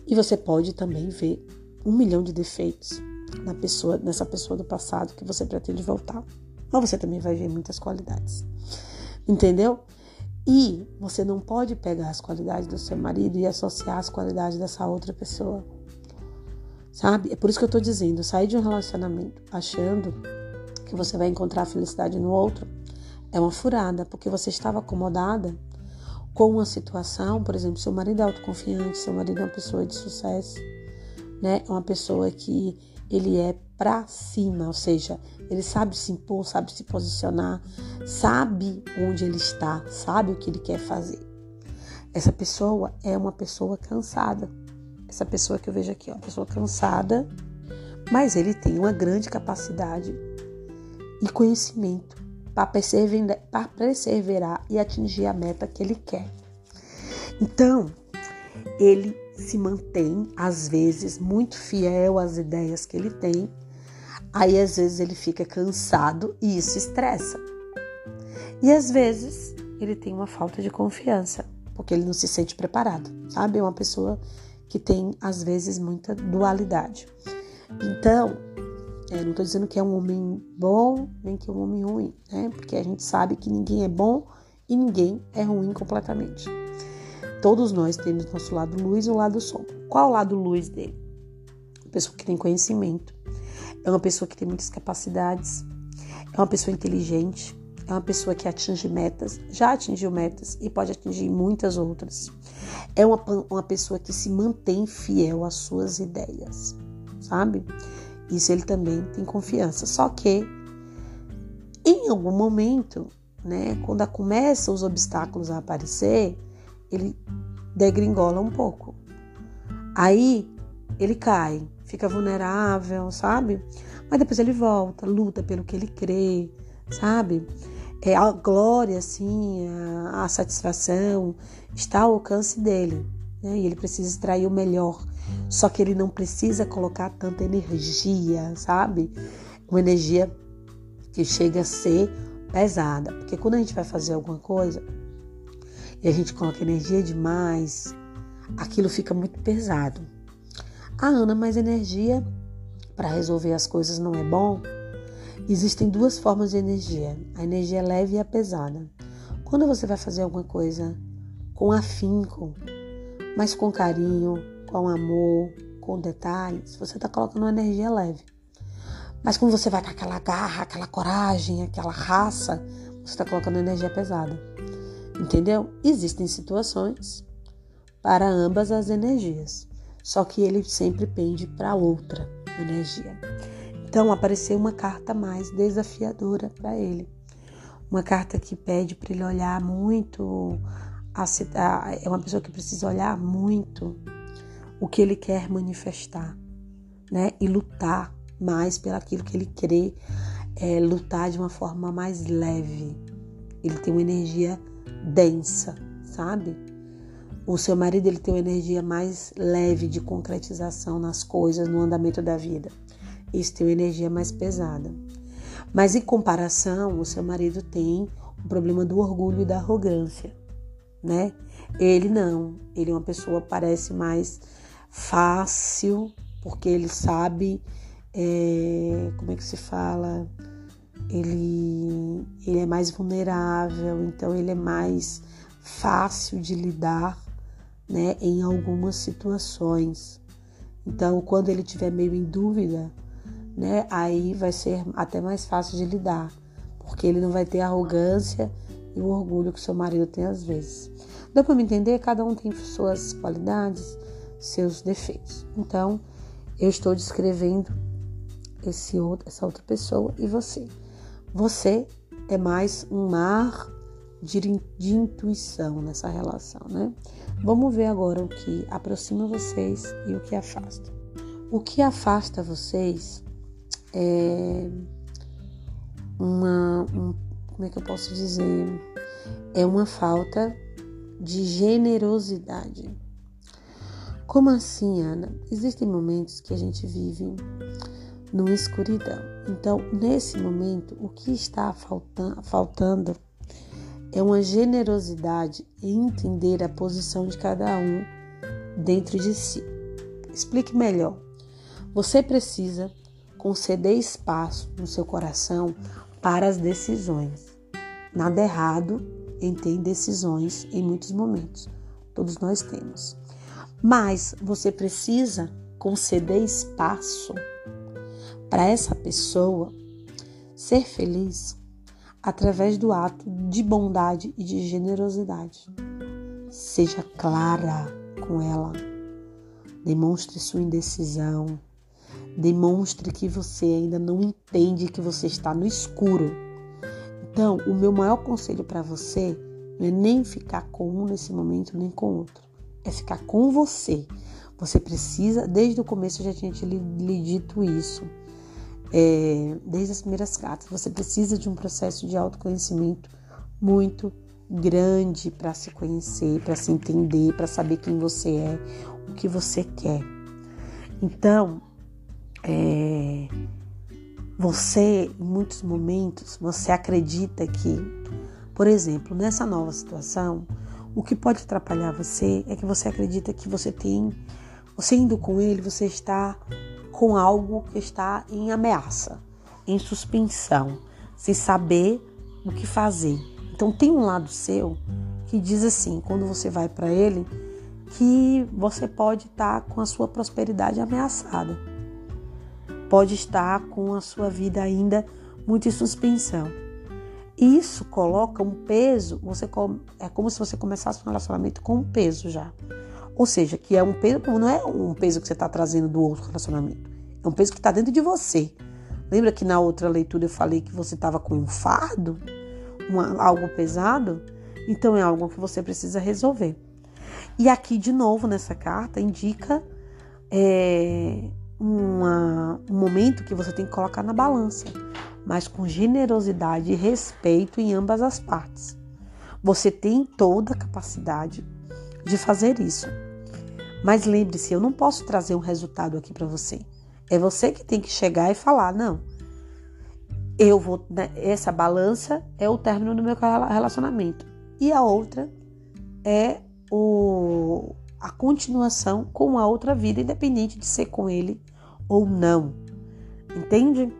E 0.08 0.16
você 0.16 0.36
pode 0.36 0.74
também 0.74 1.10
ver 1.10 1.46
um 1.86 1.92
milhão 1.92 2.24
de 2.24 2.34
defeitos 2.34 3.02
na 3.44 3.54
pessoa, 3.54 3.98
nessa 3.98 4.26
pessoa 4.26 4.58
do 4.58 4.64
passado 4.64 5.14
que 5.16 5.24
você 5.24 5.46
pretende 5.46 5.82
voltar. 5.84 6.24
Mas 6.72 6.90
você 6.90 6.98
também 6.98 7.20
vai 7.20 7.36
ver 7.36 7.50
muitas 7.50 7.80
qualidades. 7.80 8.46
Entendeu? 9.28 9.80
E 10.46 10.86
você 11.00 11.24
não 11.24 11.40
pode 11.40 11.76
pegar 11.76 12.10
as 12.10 12.20
qualidades 12.20 12.68
do 12.68 12.78
seu 12.78 12.98
marido 12.98 13.38
e 13.38 13.46
associar 13.46 13.98
as 13.98 14.10
qualidades 14.10 14.58
dessa 14.58 14.86
outra 14.86 15.14
pessoa. 15.14 15.64
Sabe? 16.92 17.32
É 17.32 17.36
por 17.36 17.50
isso 17.50 17.60
que 17.60 17.66
eu 17.66 17.70
tô 17.70 17.80
dizendo, 17.80 18.24
sair 18.24 18.48
de 18.48 18.58
um 18.58 18.62
relacionamento 18.62 19.42
achando 19.52 20.14
que 20.86 20.96
você 20.96 21.18
vai 21.18 21.28
encontrar 21.28 21.66
felicidade 21.66 22.20
no 22.20 22.30
outro 22.30 22.68
é 23.32 23.40
uma 23.40 23.52
furada, 23.52 24.06
porque 24.06 24.30
você 24.30 24.52
estava 24.52 24.78
acomodada 24.78 25.58
com 26.34 26.50
uma 26.50 26.66
situação, 26.66 27.44
por 27.44 27.56
exemplo, 27.56 27.78
seu 27.78 27.92
marido 27.92 28.22
é 28.22 28.26
autoconfiante, 28.26 28.98
seu 28.98 29.14
marido 29.14 29.40
é 29.40 29.44
uma 29.44 29.52
pessoa 29.52 29.86
de 29.86 29.94
sucesso, 29.94 30.60
né? 31.42 31.64
É 31.68 31.72
uma 31.72 31.82
pessoa 31.82 32.32
que 32.32 32.80
ele 33.10 33.38
é 33.38 33.56
para 33.78 34.08
cima, 34.08 34.66
ou 34.66 34.74
seja, 34.74 35.20
ele 35.50 35.62
sabe 35.62 35.96
se 35.96 36.12
impor, 36.12 36.46
sabe 36.46 36.72
se 36.72 36.84
posicionar, 36.86 37.62
sabe 38.06 38.84
onde 38.98 39.26
ele 39.26 39.38
está, 39.38 39.84
sabe 39.88 40.32
o 40.32 40.36
que 40.36 40.50
ele 40.50 40.60
quer 40.60 40.80
fazer. 40.80 41.20
Essa 42.14 42.32
pessoa 42.32 42.94
é 43.04 43.16
uma 43.18 43.32
pessoa 43.32 43.78
cansada. 43.78 44.50
Essa 45.08 45.26
pessoa 45.26 45.60
que 45.60 45.70
eu 45.70 45.74
vejo 45.74 45.92
aqui, 45.92 46.10
ó, 46.10 46.16
uma 46.16 46.22
pessoa 46.22 46.46
cansada, 46.48 47.28
mas 48.12 48.36
ele 48.36 48.54
tem 48.54 48.80
uma 48.80 48.92
grande 48.92 49.30
capacidade 49.30 50.16
e 51.22 51.30
conhecimento 51.30 52.23
para 52.54 52.68
perseverar, 53.68 54.66
e 54.70 54.78
atingir 54.78 55.26
a 55.26 55.34
meta 55.34 55.68
que 55.68 55.82
ele 55.82 55.96
quer. 55.96 56.30
Então, 57.42 57.92
ele 58.80 59.16
se 59.36 59.58
mantém, 59.58 60.28
às 60.36 60.68
vezes, 60.68 61.18
muito 61.18 61.58
fiel 61.58 62.20
às 62.20 62.38
ideias 62.38 62.86
que 62.86 62.96
ele 62.96 63.10
tem, 63.10 63.50
aí 64.32 64.60
às 64.60 64.78
vezes 64.78 65.00
ele 65.00 65.16
fica 65.16 65.46
cansado 65.46 66.36
e 66.42 66.58
isso 66.58 66.78
estressa. 66.78 67.40
E 68.62 68.72
às 68.72 68.90
vezes 68.92 69.56
ele 69.80 69.96
tem 69.96 70.14
uma 70.14 70.28
falta 70.28 70.62
de 70.62 70.70
confiança, 70.70 71.46
porque 71.76 71.94
ele 71.94 72.06
não 72.06 72.14
se 72.14 72.28
sente 72.28 72.56
preparado, 72.56 73.12
sabe? 73.30 73.60
É 73.60 73.62
uma 73.62 73.74
pessoa 73.74 74.20
que 74.70 74.80
tem, 74.80 75.12
às 75.22 75.44
vezes, 75.44 75.78
muita 75.78 76.16
dualidade. 76.16 77.08
Então, 77.82 78.38
é, 79.14 79.24
não 79.24 79.30
estou 79.30 79.46
dizendo 79.46 79.68
que 79.68 79.78
é 79.78 79.84
um 79.84 79.96
homem 79.96 80.44
bom, 80.58 81.08
nem 81.24 81.38
que 81.38 81.48
é 81.48 81.54
um 81.54 81.62
homem 81.62 81.84
ruim, 81.84 82.14
né? 82.32 82.50
Porque 82.50 82.76
a 82.76 82.84
gente 82.84 83.04
sabe 83.04 83.36
que 83.36 83.50
ninguém 83.50 83.84
é 83.84 83.88
bom 83.88 84.28
e 84.68 84.76
ninguém 84.76 85.24
é 85.34 85.44
ruim 85.44 85.72
completamente. 85.72 86.50
Todos 87.42 87.72
nós 87.72 87.96
temos 87.96 88.32
nosso 88.32 88.56
lado 88.56 88.82
luz 88.82 89.06
e 89.06 89.12
o 89.12 89.16
lado 89.16 89.40
sombra. 89.40 89.76
Qual 89.88 90.10
o 90.10 90.14
lado 90.14 90.36
luz 90.36 90.68
dele? 90.68 90.98
Uma 91.84 91.92
pessoa 91.92 92.18
que 92.18 92.26
tem 92.26 92.36
conhecimento, 92.36 93.14
é 93.84 93.90
uma 93.90 94.00
pessoa 94.00 94.28
que 94.28 94.36
tem 94.36 94.48
muitas 94.48 94.70
capacidades, 94.70 95.64
é 96.34 96.38
uma 96.38 96.48
pessoa 96.48 96.74
inteligente, 96.74 97.56
é 97.86 97.92
uma 97.92 98.02
pessoa 98.02 98.34
que 98.34 98.48
atinge 98.48 98.88
metas, 98.88 99.40
já 99.52 99.74
atingiu 99.74 100.10
metas 100.10 100.58
e 100.60 100.72
pode 100.72 100.92
atingir 100.92 101.30
muitas 101.30 101.78
outras. 101.78 102.32
É 102.96 103.06
uma, 103.06 103.22
uma 103.48 103.62
pessoa 103.62 104.00
que 104.00 104.12
se 104.12 104.30
mantém 104.30 104.88
fiel 104.88 105.44
às 105.44 105.54
suas 105.54 106.00
ideias, 106.00 106.76
sabe? 107.20 107.64
Isso 108.30 108.52
ele 108.52 108.64
também 108.64 109.04
tem 109.14 109.24
confiança. 109.26 109.86
Só 109.86 110.10
que 110.10 110.46
em 111.86 112.10
algum 112.10 112.32
momento, 112.32 113.08
né, 113.44 113.76
quando 113.86 114.06
começam 114.08 114.74
os 114.74 114.84
obstáculos 114.84 115.52
a 115.52 115.58
aparecer, 115.58 116.38
ele 116.92 117.18
degringola 117.76 118.40
um 118.40 118.50
pouco. 118.50 118.96
Aí 119.96 120.50
ele 121.00 121.16
cai, 121.16 121.68
fica 121.86 122.08
vulnerável, 122.08 123.12
sabe? 123.12 123.64
Mas 124.10 124.20
depois 124.20 124.40
ele 124.40 124.52
volta, 124.52 125.06
luta 125.06 125.44
pelo 125.44 125.64
que 125.64 125.76
ele 125.76 125.88
crê, 125.88 126.50
sabe? 126.90 127.46
É, 128.02 128.16
a 128.16 128.32
glória, 128.32 128.98
assim, 128.98 129.68
a, 129.68 130.24
a 130.24 130.28
satisfação 130.28 131.36
está 131.76 132.02
ao 132.02 132.14
alcance 132.14 132.60
dele. 132.60 133.06
Né? 133.44 133.60
E 133.60 133.66
ele 133.66 133.76
precisa 133.76 134.08
extrair 134.08 134.48
o 134.48 134.50
melhor. 134.50 135.06
Só 135.50 135.68
que 135.68 135.82
ele 135.82 135.94
não 135.94 136.10
precisa 136.10 136.66
colocar 136.66 137.10
tanta 137.12 137.44
energia, 137.44 138.54
sabe? 138.56 139.12
Uma 139.70 139.82
energia 139.82 140.34
que 141.12 141.26
chega 141.26 141.62
a 141.62 141.66
ser 141.66 142.10
pesada. 142.52 143.12
Porque 143.12 143.36
quando 143.36 143.56
a 143.56 143.58
gente 143.58 143.74
vai 143.74 143.84
fazer 143.84 144.14
alguma 144.14 144.40
coisa, 144.40 144.82
e 146.02 146.08
a 146.08 146.12
gente 146.12 146.34
coloca 146.34 146.62
energia 146.62 147.02
demais, 147.02 147.96
aquilo 148.58 148.90
fica 148.90 149.14
muito 149.14 149.40
pesado. 149.40 150.02
Ah, 150.98 151.08
Ana, 151.08 151.34
mas 151.34 151.58
energia 151.58 152.26
para 152.96 153.10
resolver 153.10 153.54
as 153.54 153.66
coisas 153.68 154.00
não 154.00 154.14
é 154.14 154.24
bom? 154.24 154.62
Existem 155.48 155.90
duas 155.90 156.20
formas 156.20 156.52
de 156.52 156.58
energia: 156.58 157.18
a 157.36 157.44
energia 157.44 157.82
leve 157.82 158.16
e 158.16 158.20
a 158.20 158.26
pesada. 158.26 158.90
Quando 159.44 159.68
você 159.68 159.86
vai 159.86 159.98
fazer 159.98 160.22
alguma 160.22 160.44
coisa 160.44 160.98
com 161.54 161.72
afinco, 161.72 162.54
mas 163.36 163.56
com 163.56 163.72
carinho, 163.72 164.36
com 164.68 164.88
amor, 164.88 165.52
com 165.80 166.00
detalhes, 166.00 166.76
você 166.76 166.98
está 166.98 167.10
colocando 167.10 167.44
uma 167.44 167.50
energia 167.50 167.90
leve. 167.90 168.24
Mas 169.24 169.38
quando 169.38 169.52
você 169.52 169.70
vai 169.70 169.82
com 169.82 169.90
aquela 169.90 170.20
garra, 170.20 170.64
aquela 170.64 170.88
coragem, 170.88 171.64
aquela 171.64 171.92
raça, 171.92 172.64
você 173.04 173.14
está 173.14 173.26
colocando 173.26 173.58
energia 173.58 173.90
pesada. 173.90 174.38
Entendeu? 175.20 175.70
Existem 175.84 176.28
situações 176.28 177.24
para 178.02 178.28
ambas 178.28 178.72
as 178.72 178.90
energias, 178.90 179.68
só 180.04 180.26
que 180.26 180.42
ele 180.42 180.64
sempre 180.64 181.08
pende 181.08 181.48
para 181.48 181.76
outra 181.76 182.30
energia. 182.60 183.18
Então 183.86 184.12
apareceu 184.12 184.58
uma 184.58 184.74
carta 184.74 185.14
mais 185.14 185.52
desafiadora 185.52 186.50
para 186.50 186.76
ele. 186.76 187.08
Uma 187.90 188.04
carta 188.04 188.40
que 188.40 188.56
pede 188.56 188.96
para 188.96 189.14
ele 189.14 189.24
olhar 189.24 189.62
muito. 189.62 190.60
A, 191.14 191.24
a, 191.24 191.96
é 191.96 192.10
uma 192.10 192.20
pessoa 192.20 192.42
que 192.42 192.52
precisa 192.52 192.88
olhar 192.88 193.18
muito 193.18 193.96
o 194.80 194.88
que 194.88 195.02
ele 195.02 195.16
quer 195.16 195.50
manifestar, 195.50 196.38
né? 197.12 197.32
E 197.40 197.48
lutar 197.48 198.14
mais 198.40 198.78
pelaquilo 198.78 199.24
que 199.24 199.38
ele 199.38 199.46
crê, 199.46 199.94
é, 200.56 200.80
lutar 200.80 201.30
de 201.30 201.38
uma 201.38 201.50
forma 201.50 201.92
mais 201.92 202.26
leve. 202.26 202.98
Ele 203.64 203.78
tem 203.78 203.94
uma 203.94 204.02
energia 204.02 204.60
densa, 205.14 205.76
sabe? 206.04 206.56
O 207.46 207.58
seu 207.58 207.76
marido 207.76 208.08
ele 208.08 208.20
tem 208.20 208.34
uma 208.34 208.40
energia 208.40 208.82
mais 208.82 209.34
leve 209.38 209.88
de 209.88 210.00
concretização 210.00 210.98
nas 210.98 211.24
coisas, 211.24 211.68
no 211.68 211.82
andamento 211.82 212.22
da 212.22 212.38
vida. 212.38 212.70
Esse 213.34 213.54
tem 213.54 213.68
uma 213.68 213.74
energia 213.74 214.10
mais 214.10 214.32
pesada. 214.32 214.94
Mas 215.74 215.96
em 215.96 216.02
comparação, 216.02 217.00
o 217.00 217.06
seu 217.06 217.24
marido 217.24 217.62
tem 217.62 218.08
o 218.44 218.48
problema 218.48 218.86
do 218.86 219.00
orgulho 219.00 219.42
e 219.42 219.46
da 219.46 219.58
arrogância, 219.58 220.34
né? 221.04 221.34
Ele 221.80 222.10
não. 222.10 222.56
Ele 222.76 222.92
é 222.92 222.94
uma 222.94 223.02
pessoa 223.02 223.42
parece 223.42 223.94
mais 223.94 224.40
fácil, 224.90 226.12
porque 226.42 226.70
ele 226.70 226.88
sabe 226.88 227.62
é, 228.14 229.12
como 229.18 229.32
é 229.32 229.36
que 229.36 229.44
se 229.44 229.58
fala? 229.58 230.28
Ele, 231.10 232.26
ele 232.46 232.60
é 232.60 232.66
mais 232.66 232.92
vulnerável, 232.92 234.06
então 234.06 234.36
ele 234.36 234.52
é 234.52 234.56
mais 234.56 235.22
fácil 235.62 236.40
de 236.40 236.56
lidar 236.56 237.18
né, 237.90 238.16
em 238.22 238.42
algumas 238.42 238.96
situações. 238.96 240.22
Então, 240.86 241.22
quando 241.22 241.50
ele 241.50 241.64
tiver 241.64 241.92
meio 241.92 242.14
em 242.14 242.24
dúvida, 242.24 242.92
né, 243.56 243.86
aí 243.90 244.34
vai 244.34 244.52
ser 244.52 244.84
até 244.96 245.20
mais 245.22 245.46
fácil 245.46 245.78
de 245.78 245.86
lidar, 245.86 246.32
porque 246.80 247.08
ele 247.08 247.20
não 247.20 247.32
vai 247.32 247.46
ter 247.46 247.62
arrogância 247.62 248.52
e 248.96 249.02
o 249.02 249.08
orgulho 249.08 249.52
que 249.52 249.60
seu 249.60 249.74
marido 249.74 250.08
tem 250.08 250.26
às 250.26 250.44
vezes. 250.44 250.92
Deu 251.34 251.44
para 251.44 251.56
me 251.56 251.64
entender? 251.64 252.00
Cada 252.00 252.24
um 252.24 252.36
tem 252.36 252.52
suas 252.52 253.14
qualidades, 253.14 253.98
seus 254.40 254.82
defeitos. 254.82 255.46
Então, 255.58 256.00
eu 256.60 256.70
estou 256.70 256.94
descrevendo 256.94 257.72
esse 258.66 259.00
outro, 259.00 259.28
essa 259.28 259.46
outra 259.46 259.64
pessoa 259.64 260.14
e 260.18 260.28
você. 260.28 260.68
Você 261.34 261.88
é 262.30 262.38
mais 262.38 262.86
um 262.92 263.10
mar 263.10 263.68
de, 264.22 264.40
de 264.78 264.94
intuição 264.94 265.82
nessa 265.82 266.08
relação, 266.08 266.62
né? 266.70 266.94
Vamos 267.44 267.76
ver 267.76 267.88
agora 267.88 268.24
o 268.24 268.28
que 268.28 268.66
aproxima 268.70 269.28
vocês 269.28 269.84
e 270.08 270.14
o 270.14 270.22
que 270.22 270.36
afasta. 270.36 270.92
O 271.52 271.60
que 271.60 271.82
afasta 271.82 272.42
vocês 272.42 273.24
é 273.94 274.70
uma, 276.18 276.86
um, 276.94 277.14
como 277.64 277.68
é 277.68 277.70
que 277.70 277.78
eu 277.78 277.84
posso 277.84 278.14
dizer? 278.14 278.68
É 279.54 279.66
uma 279.66 279.86
falta 279.86 280.54
de 281.22 281.46
generosidade. 281.46 282.94
Como 284.28 284.50
assim, 284.50 285.02
Ana? 285.02 285.34
Existem 285.50 285.88
momentos 285.88 286.42
que 286.42 286.54
a 286.54 286.58
gente 286.58 286.86
vive 286.86 287.36
numa 288.34 288.54
escuridão. 288.54 289.20
Então, 289.48 289.80
nesse 289.94 290.38
momento, 290.38 290.98
o 291.00 291.08
que 291.08 291.32
está 291.32 291.72
faltando 292.44 293.16
é 294.12 294.22
uma 294.22 294.42
generosidade 294.42 295.66
em 295.82 296.08
entender 296.08 296.62
a 296.64 296.68
posição 296.68 297.28
de 297.28 297.38
cada 297.38 297.78
um 297.78 298.04
dentro 298.84 299.18
de 299.18 299.34
si. 299.34 299.64
Explique 300.34 300.76
melhor. 300.76 301.18
Você 301.94 302.22
precisa 302.22 302.92
conceder 303.38 303.98
espaço 303.98 304.70
no 304.78 304.86
seu 304.86 305.06
coração 305.06 305.74
para 306.22 306.48
as 306.48 306.58
decisões. 306.58 307.53
Nada 308.16 308.42
errado 308.42 309.02
em 309.42 309.54
ter 309.54 309.78
decisões 309.78 310.68
em 310.72 310.84
muitos 310.84 311.12
momentos. 311.12 311.70
Todos 312.14 312.38
nós 312.38 312.62
temos. 312.62 313.18
Mas 313.82 314.36
você 314.42 314.72
precisa 314.72 315.50
conceder 315.78 316.42
espaço 316.42 317.34
para 318.50 318.66
essa 318.66 318.96
pessoa 318.96 319.74
ser 320.56 320.86
feliz 320.86 321.58
através 322.22 322.78
do 322.78 322.94
ato 322.94 323.30
de 323.50 323.62
bondade 323.62 324.34
e 324.38 324.44
de 324.44 324.66
generosidade. 324.68 325.68
Seja 326.50 327.04
clara 327.18 327.88
com 328.26 328.42
ela. 328.42 328.72
Demonstre 329.84 330.40
sua 330.40 330.62
indecisão. 330.62 331.60
Demonstre 332.38 333.12
que 333.12 333.28
você 333.28 333.66
ainda 333.66 334.00
não 334.00 334.22
entende 334.22 334.88
que 334.88 335.02
você 335.02 335.28
está 335.28 335.54
no 335.54 335.66
escuro. 335.66 336.32
Então, 337.34 337.58
o 337.66 337.74
meu 337.74 337.92
maior 337.92 338.18
conselho 338.18 338.64
para 338.64 338.84
você 338.84 339.36
não 339.80 339.88
é 339.88 339.92
nem 339.92 340.24
ficar 340.24 340.70
com 340.72 340.88
um 340.88 341.06
nesse 341.06 341.34
momento, 341.34 341.76
nem 341.76 341.90
com 341.90 342.18
outro. 342.18 342.44
É 342.86 342.92
ficar 342.92 343.26
com 343.26 343.50
você. 343.50 344.06
Você 344.60 344.80
precisa, 344.80 345.48
desde 345.48 345.82
o 345.82 345.84
começo 345.84 346.22
eu 346.22 346.32
já 346.32 346.34
tinha 346.34 346.52
lhe, 346.52 346.78
lhe 346.78 347.24
dito 347.24 347.64
isso 347.64 348.04
é, 348.94 349.58
desde 349.66 349.94
as 349.94 350.02
primeiras 350.02 350.38
cartas. 350.38 350.70
Você 350.70 350.92
precisa 350.92 351.36
de 351.36 351.50
um 351.50 351.56
processo 351.56 352.08
de 352.08 352.16
autoconhecimento 352.16 353.10
muito 353.60 354.14
grande 354.48 355.32
para 355.32 355.56
se 355.56 355.72
conhecer, 355.72 356.40
para 356.42 356.56
se 356.56 356.72
entender, 356.72 357.36
para 357.36 357.48
saber 357.48 357.78
quem 357.78 357.98
você 357.98 358.30
é, 358.30 358.60
o 359.10 359.16
que 359.16 359.28
você 359.28 359.64
quer. 359.64 360.02
Então, 361.02 361.60
é, 362.44 363.28
você, 364.38 365.12
em 365.20 365.24
muitos 365.24 365.62
momentos, 365.62 366.38
você 366.42 366.72
acredita 366.72 367.46
que, 367.46 367.78
por 368.54 368.68
exemplo, 368.68 369.16
nessa 369.16 369.46
nova 369.46 369.72
situação, 369.72 370.48
o 370.96 371.04
que 371.04 371.16
pode 371.16 371.44
atrapalhar 371.44 371.92
você 371.92 372.44
é 372.48 372.56
que 372.56 372.66
você 372.66 372.88
acredita 372.88 373.34
que 373.34 373.48
você 373.48 373.72
tem, 373.72 374.12
você 374.76 374.96
indo 374.96 375.18
com 375.18 375.40
ele, 375.40 375.62
você 375.62 375.86
está 375.86 376.36
com 376.92 377.16
algo 377.16 377.64
que 377.72 377.80
está 377.80 378.26
em 378.30 378.52
ameaça, 378.52 379.20
em 379.68 379.78
suspensão, 379.80 380.78
sem 381.16 381.34
saber 381.34 382.02
o 382.46 382.52
que 382.52 382.68
fazer. 382.68 383.18
Então 383.54 383.72
tem 383.72 383.92
um 383.92 384.02
lado 384.02 384.30
seu 384.30 384.78
que 385.28 385.40
diz 385.40 385.64
assim, 385.64 386.02
quando 386.02 386.26
você 386.26 386.50
vai 386.50 386.70
para 386.70 386.90
ele, 386.90 387.26
que 387.98 388.48
você 388.52 388.88
pode 388.88 389.26
estar 389.26 389.62
tá 389.62 389.74
com 389.74 389.82
a 389.82 389.86
sua 389.86 390.08
prosperidade 390.08 390.80
ameaçada. 390.80 391.73
Pode 392.94 393.16
estar 393.16 393.60
com 393.70 393.96
a 393.96 394.02
sua 394.02 394.30
vida 394.30 394.62
ainda 394.62 395.04
muito 395.48 395.68
em 395.68 395.72
suspensão. 395.72 396.46
Isso 397.36 397.86
coloca 397.86 398.44
um 398.44 398.52
peso, 398.52 399.20
você 399.24 399.50
é 400.00 400.10
como 400.10 400.30
se 400.30 400.38
você 400.38 400.56
começasse 400.56 401.02
um 401.02 401.06
relacionamento 401.06 401.60
com 401.60 401.78
um 401.78 401.84
peso 401.84 402.30
já. 402.30 402.54
Ou 403.16 403.26
seja, 403.26 403.58
que 403.58 403.76
é 403.76 403.82
um 403.82 403.94
peso, 403.94 404.20
não 404.28 404.48
é 404.48 404.64
um 404.64 404.94
peso 404.94 405.20
que 405.20 405.26
você 405.26 405.34
está 405.34 405.50
trazendo 405.50 405.88
do 405.88 406.04
outro 406.04 406.28
relacionamento. 406.28 406.88
É 407.24 407.28
um 407.28 407.32
peso 407.32 407.52
que 407.52 407.58
está 407.58 407.72
dentro 407.72 407.92
de 407.92 408.00
você. 408.00 408.54
Lembra 409.10 409.32
que 409.32 409.44
na 409.44 409.60
outra 409.60 409.90
leitura 409.90 410.26
eu 410.26 410.30
falei 410.30 410.62
que 410.62 410.72
você 410.72 410.94
estava 410.94 411.20
com 411.20 411.34
um 411.34 411.48
fardo? 411.48 412.20
Uma, 412.92 413.20
algo 413.20 413.50
pesado? 413.56 414.22
Então 414.68 414.96
é 414.96 415.02
algo 415.02 415.30
que 415.30 415.40
você 415.40 415.64
precisa 415.64 416.00
resolver. 416.00 416.56
E 417.40 417.50
aqui, 417.50 417.80
de 417.80 417.92
novo, 417.92 418.28
nessa 418.28 418.54
carta, 418.54 419.02
indica 419.02 419.64
é, 420.30 421.32
uma, 421.64 422.60
um 422.70 422.78
momento 422.78 423.24
que 423.24 423.34
você 423.34 423.54
tem 423.54 423.66
que 423.66 423.72
colocar 423.72 424.04
na 424.04 424.12
balança, 424.12 424.66
mas 425.26 425.48
com 425.48 425.66
generosidade 425.66 426.74
e 426.74 426.76
respeito 426.76 427.62
em 427.62 427.74
ambas 427.74 428.02
as 428.02 428.20
partes. 428.20 428.78
Você 429.42 429.72
tem 429.72 430.06
toda 430.06 430.54
a 430.54 430.58
capacidade 430.58 431.46
de 432.06 432.18
fazer 432.18 432.60
isso. 432.60 432.88
Mas 433.84 434.06
lembre-se, 434.06 434.54
eu 434.54 434.60
não 434.60 434.74
posso 434.74 435.06
trazer 435.06 435.36
um 435.36 435.40
resultado 435.40 435.98
aqui 435.98 436.14
para 436.14 436.26
você. 436.26 436.60
É 437.10 437.18
você 437.18 437.52
que 437.52 437.64
tem 437.64 437.80
que 437.80 437.90
chegar 437.90 438.30
e 438.30 438.36
falar, 438.36 438.74
não. 438.74 439.00
Eu 440.38 440.60
vou, 440.60 440.86
né, 440.90 441.12
essa 441.16 441.52
balança 441.52 442.26
é 442.38 442.50
o 442.50 442.58
término 442.58 442.94
do 442.94 443.04
meu 443.04 443.16
relacionamento 443.16 444.26
e 444.60 444.72
a 444.72 444.82
outra 444.82 445.30
é 446.04 446.42
o, 446.70 447.76
a 448.00 448.10
continuação 448.10 449.06
com 449.14 449.38
a 449.38 449.46
outra 449.46 449.74
vida, 449.76 450.02
independente 450.02 450.58
de 450.58 450.66
ser 450.66 450.88
com 450.88 451.10
ele 451.10 451.40
ou 451.94 452.08
não. 452.08 452.56
Entende? 453.36 453.94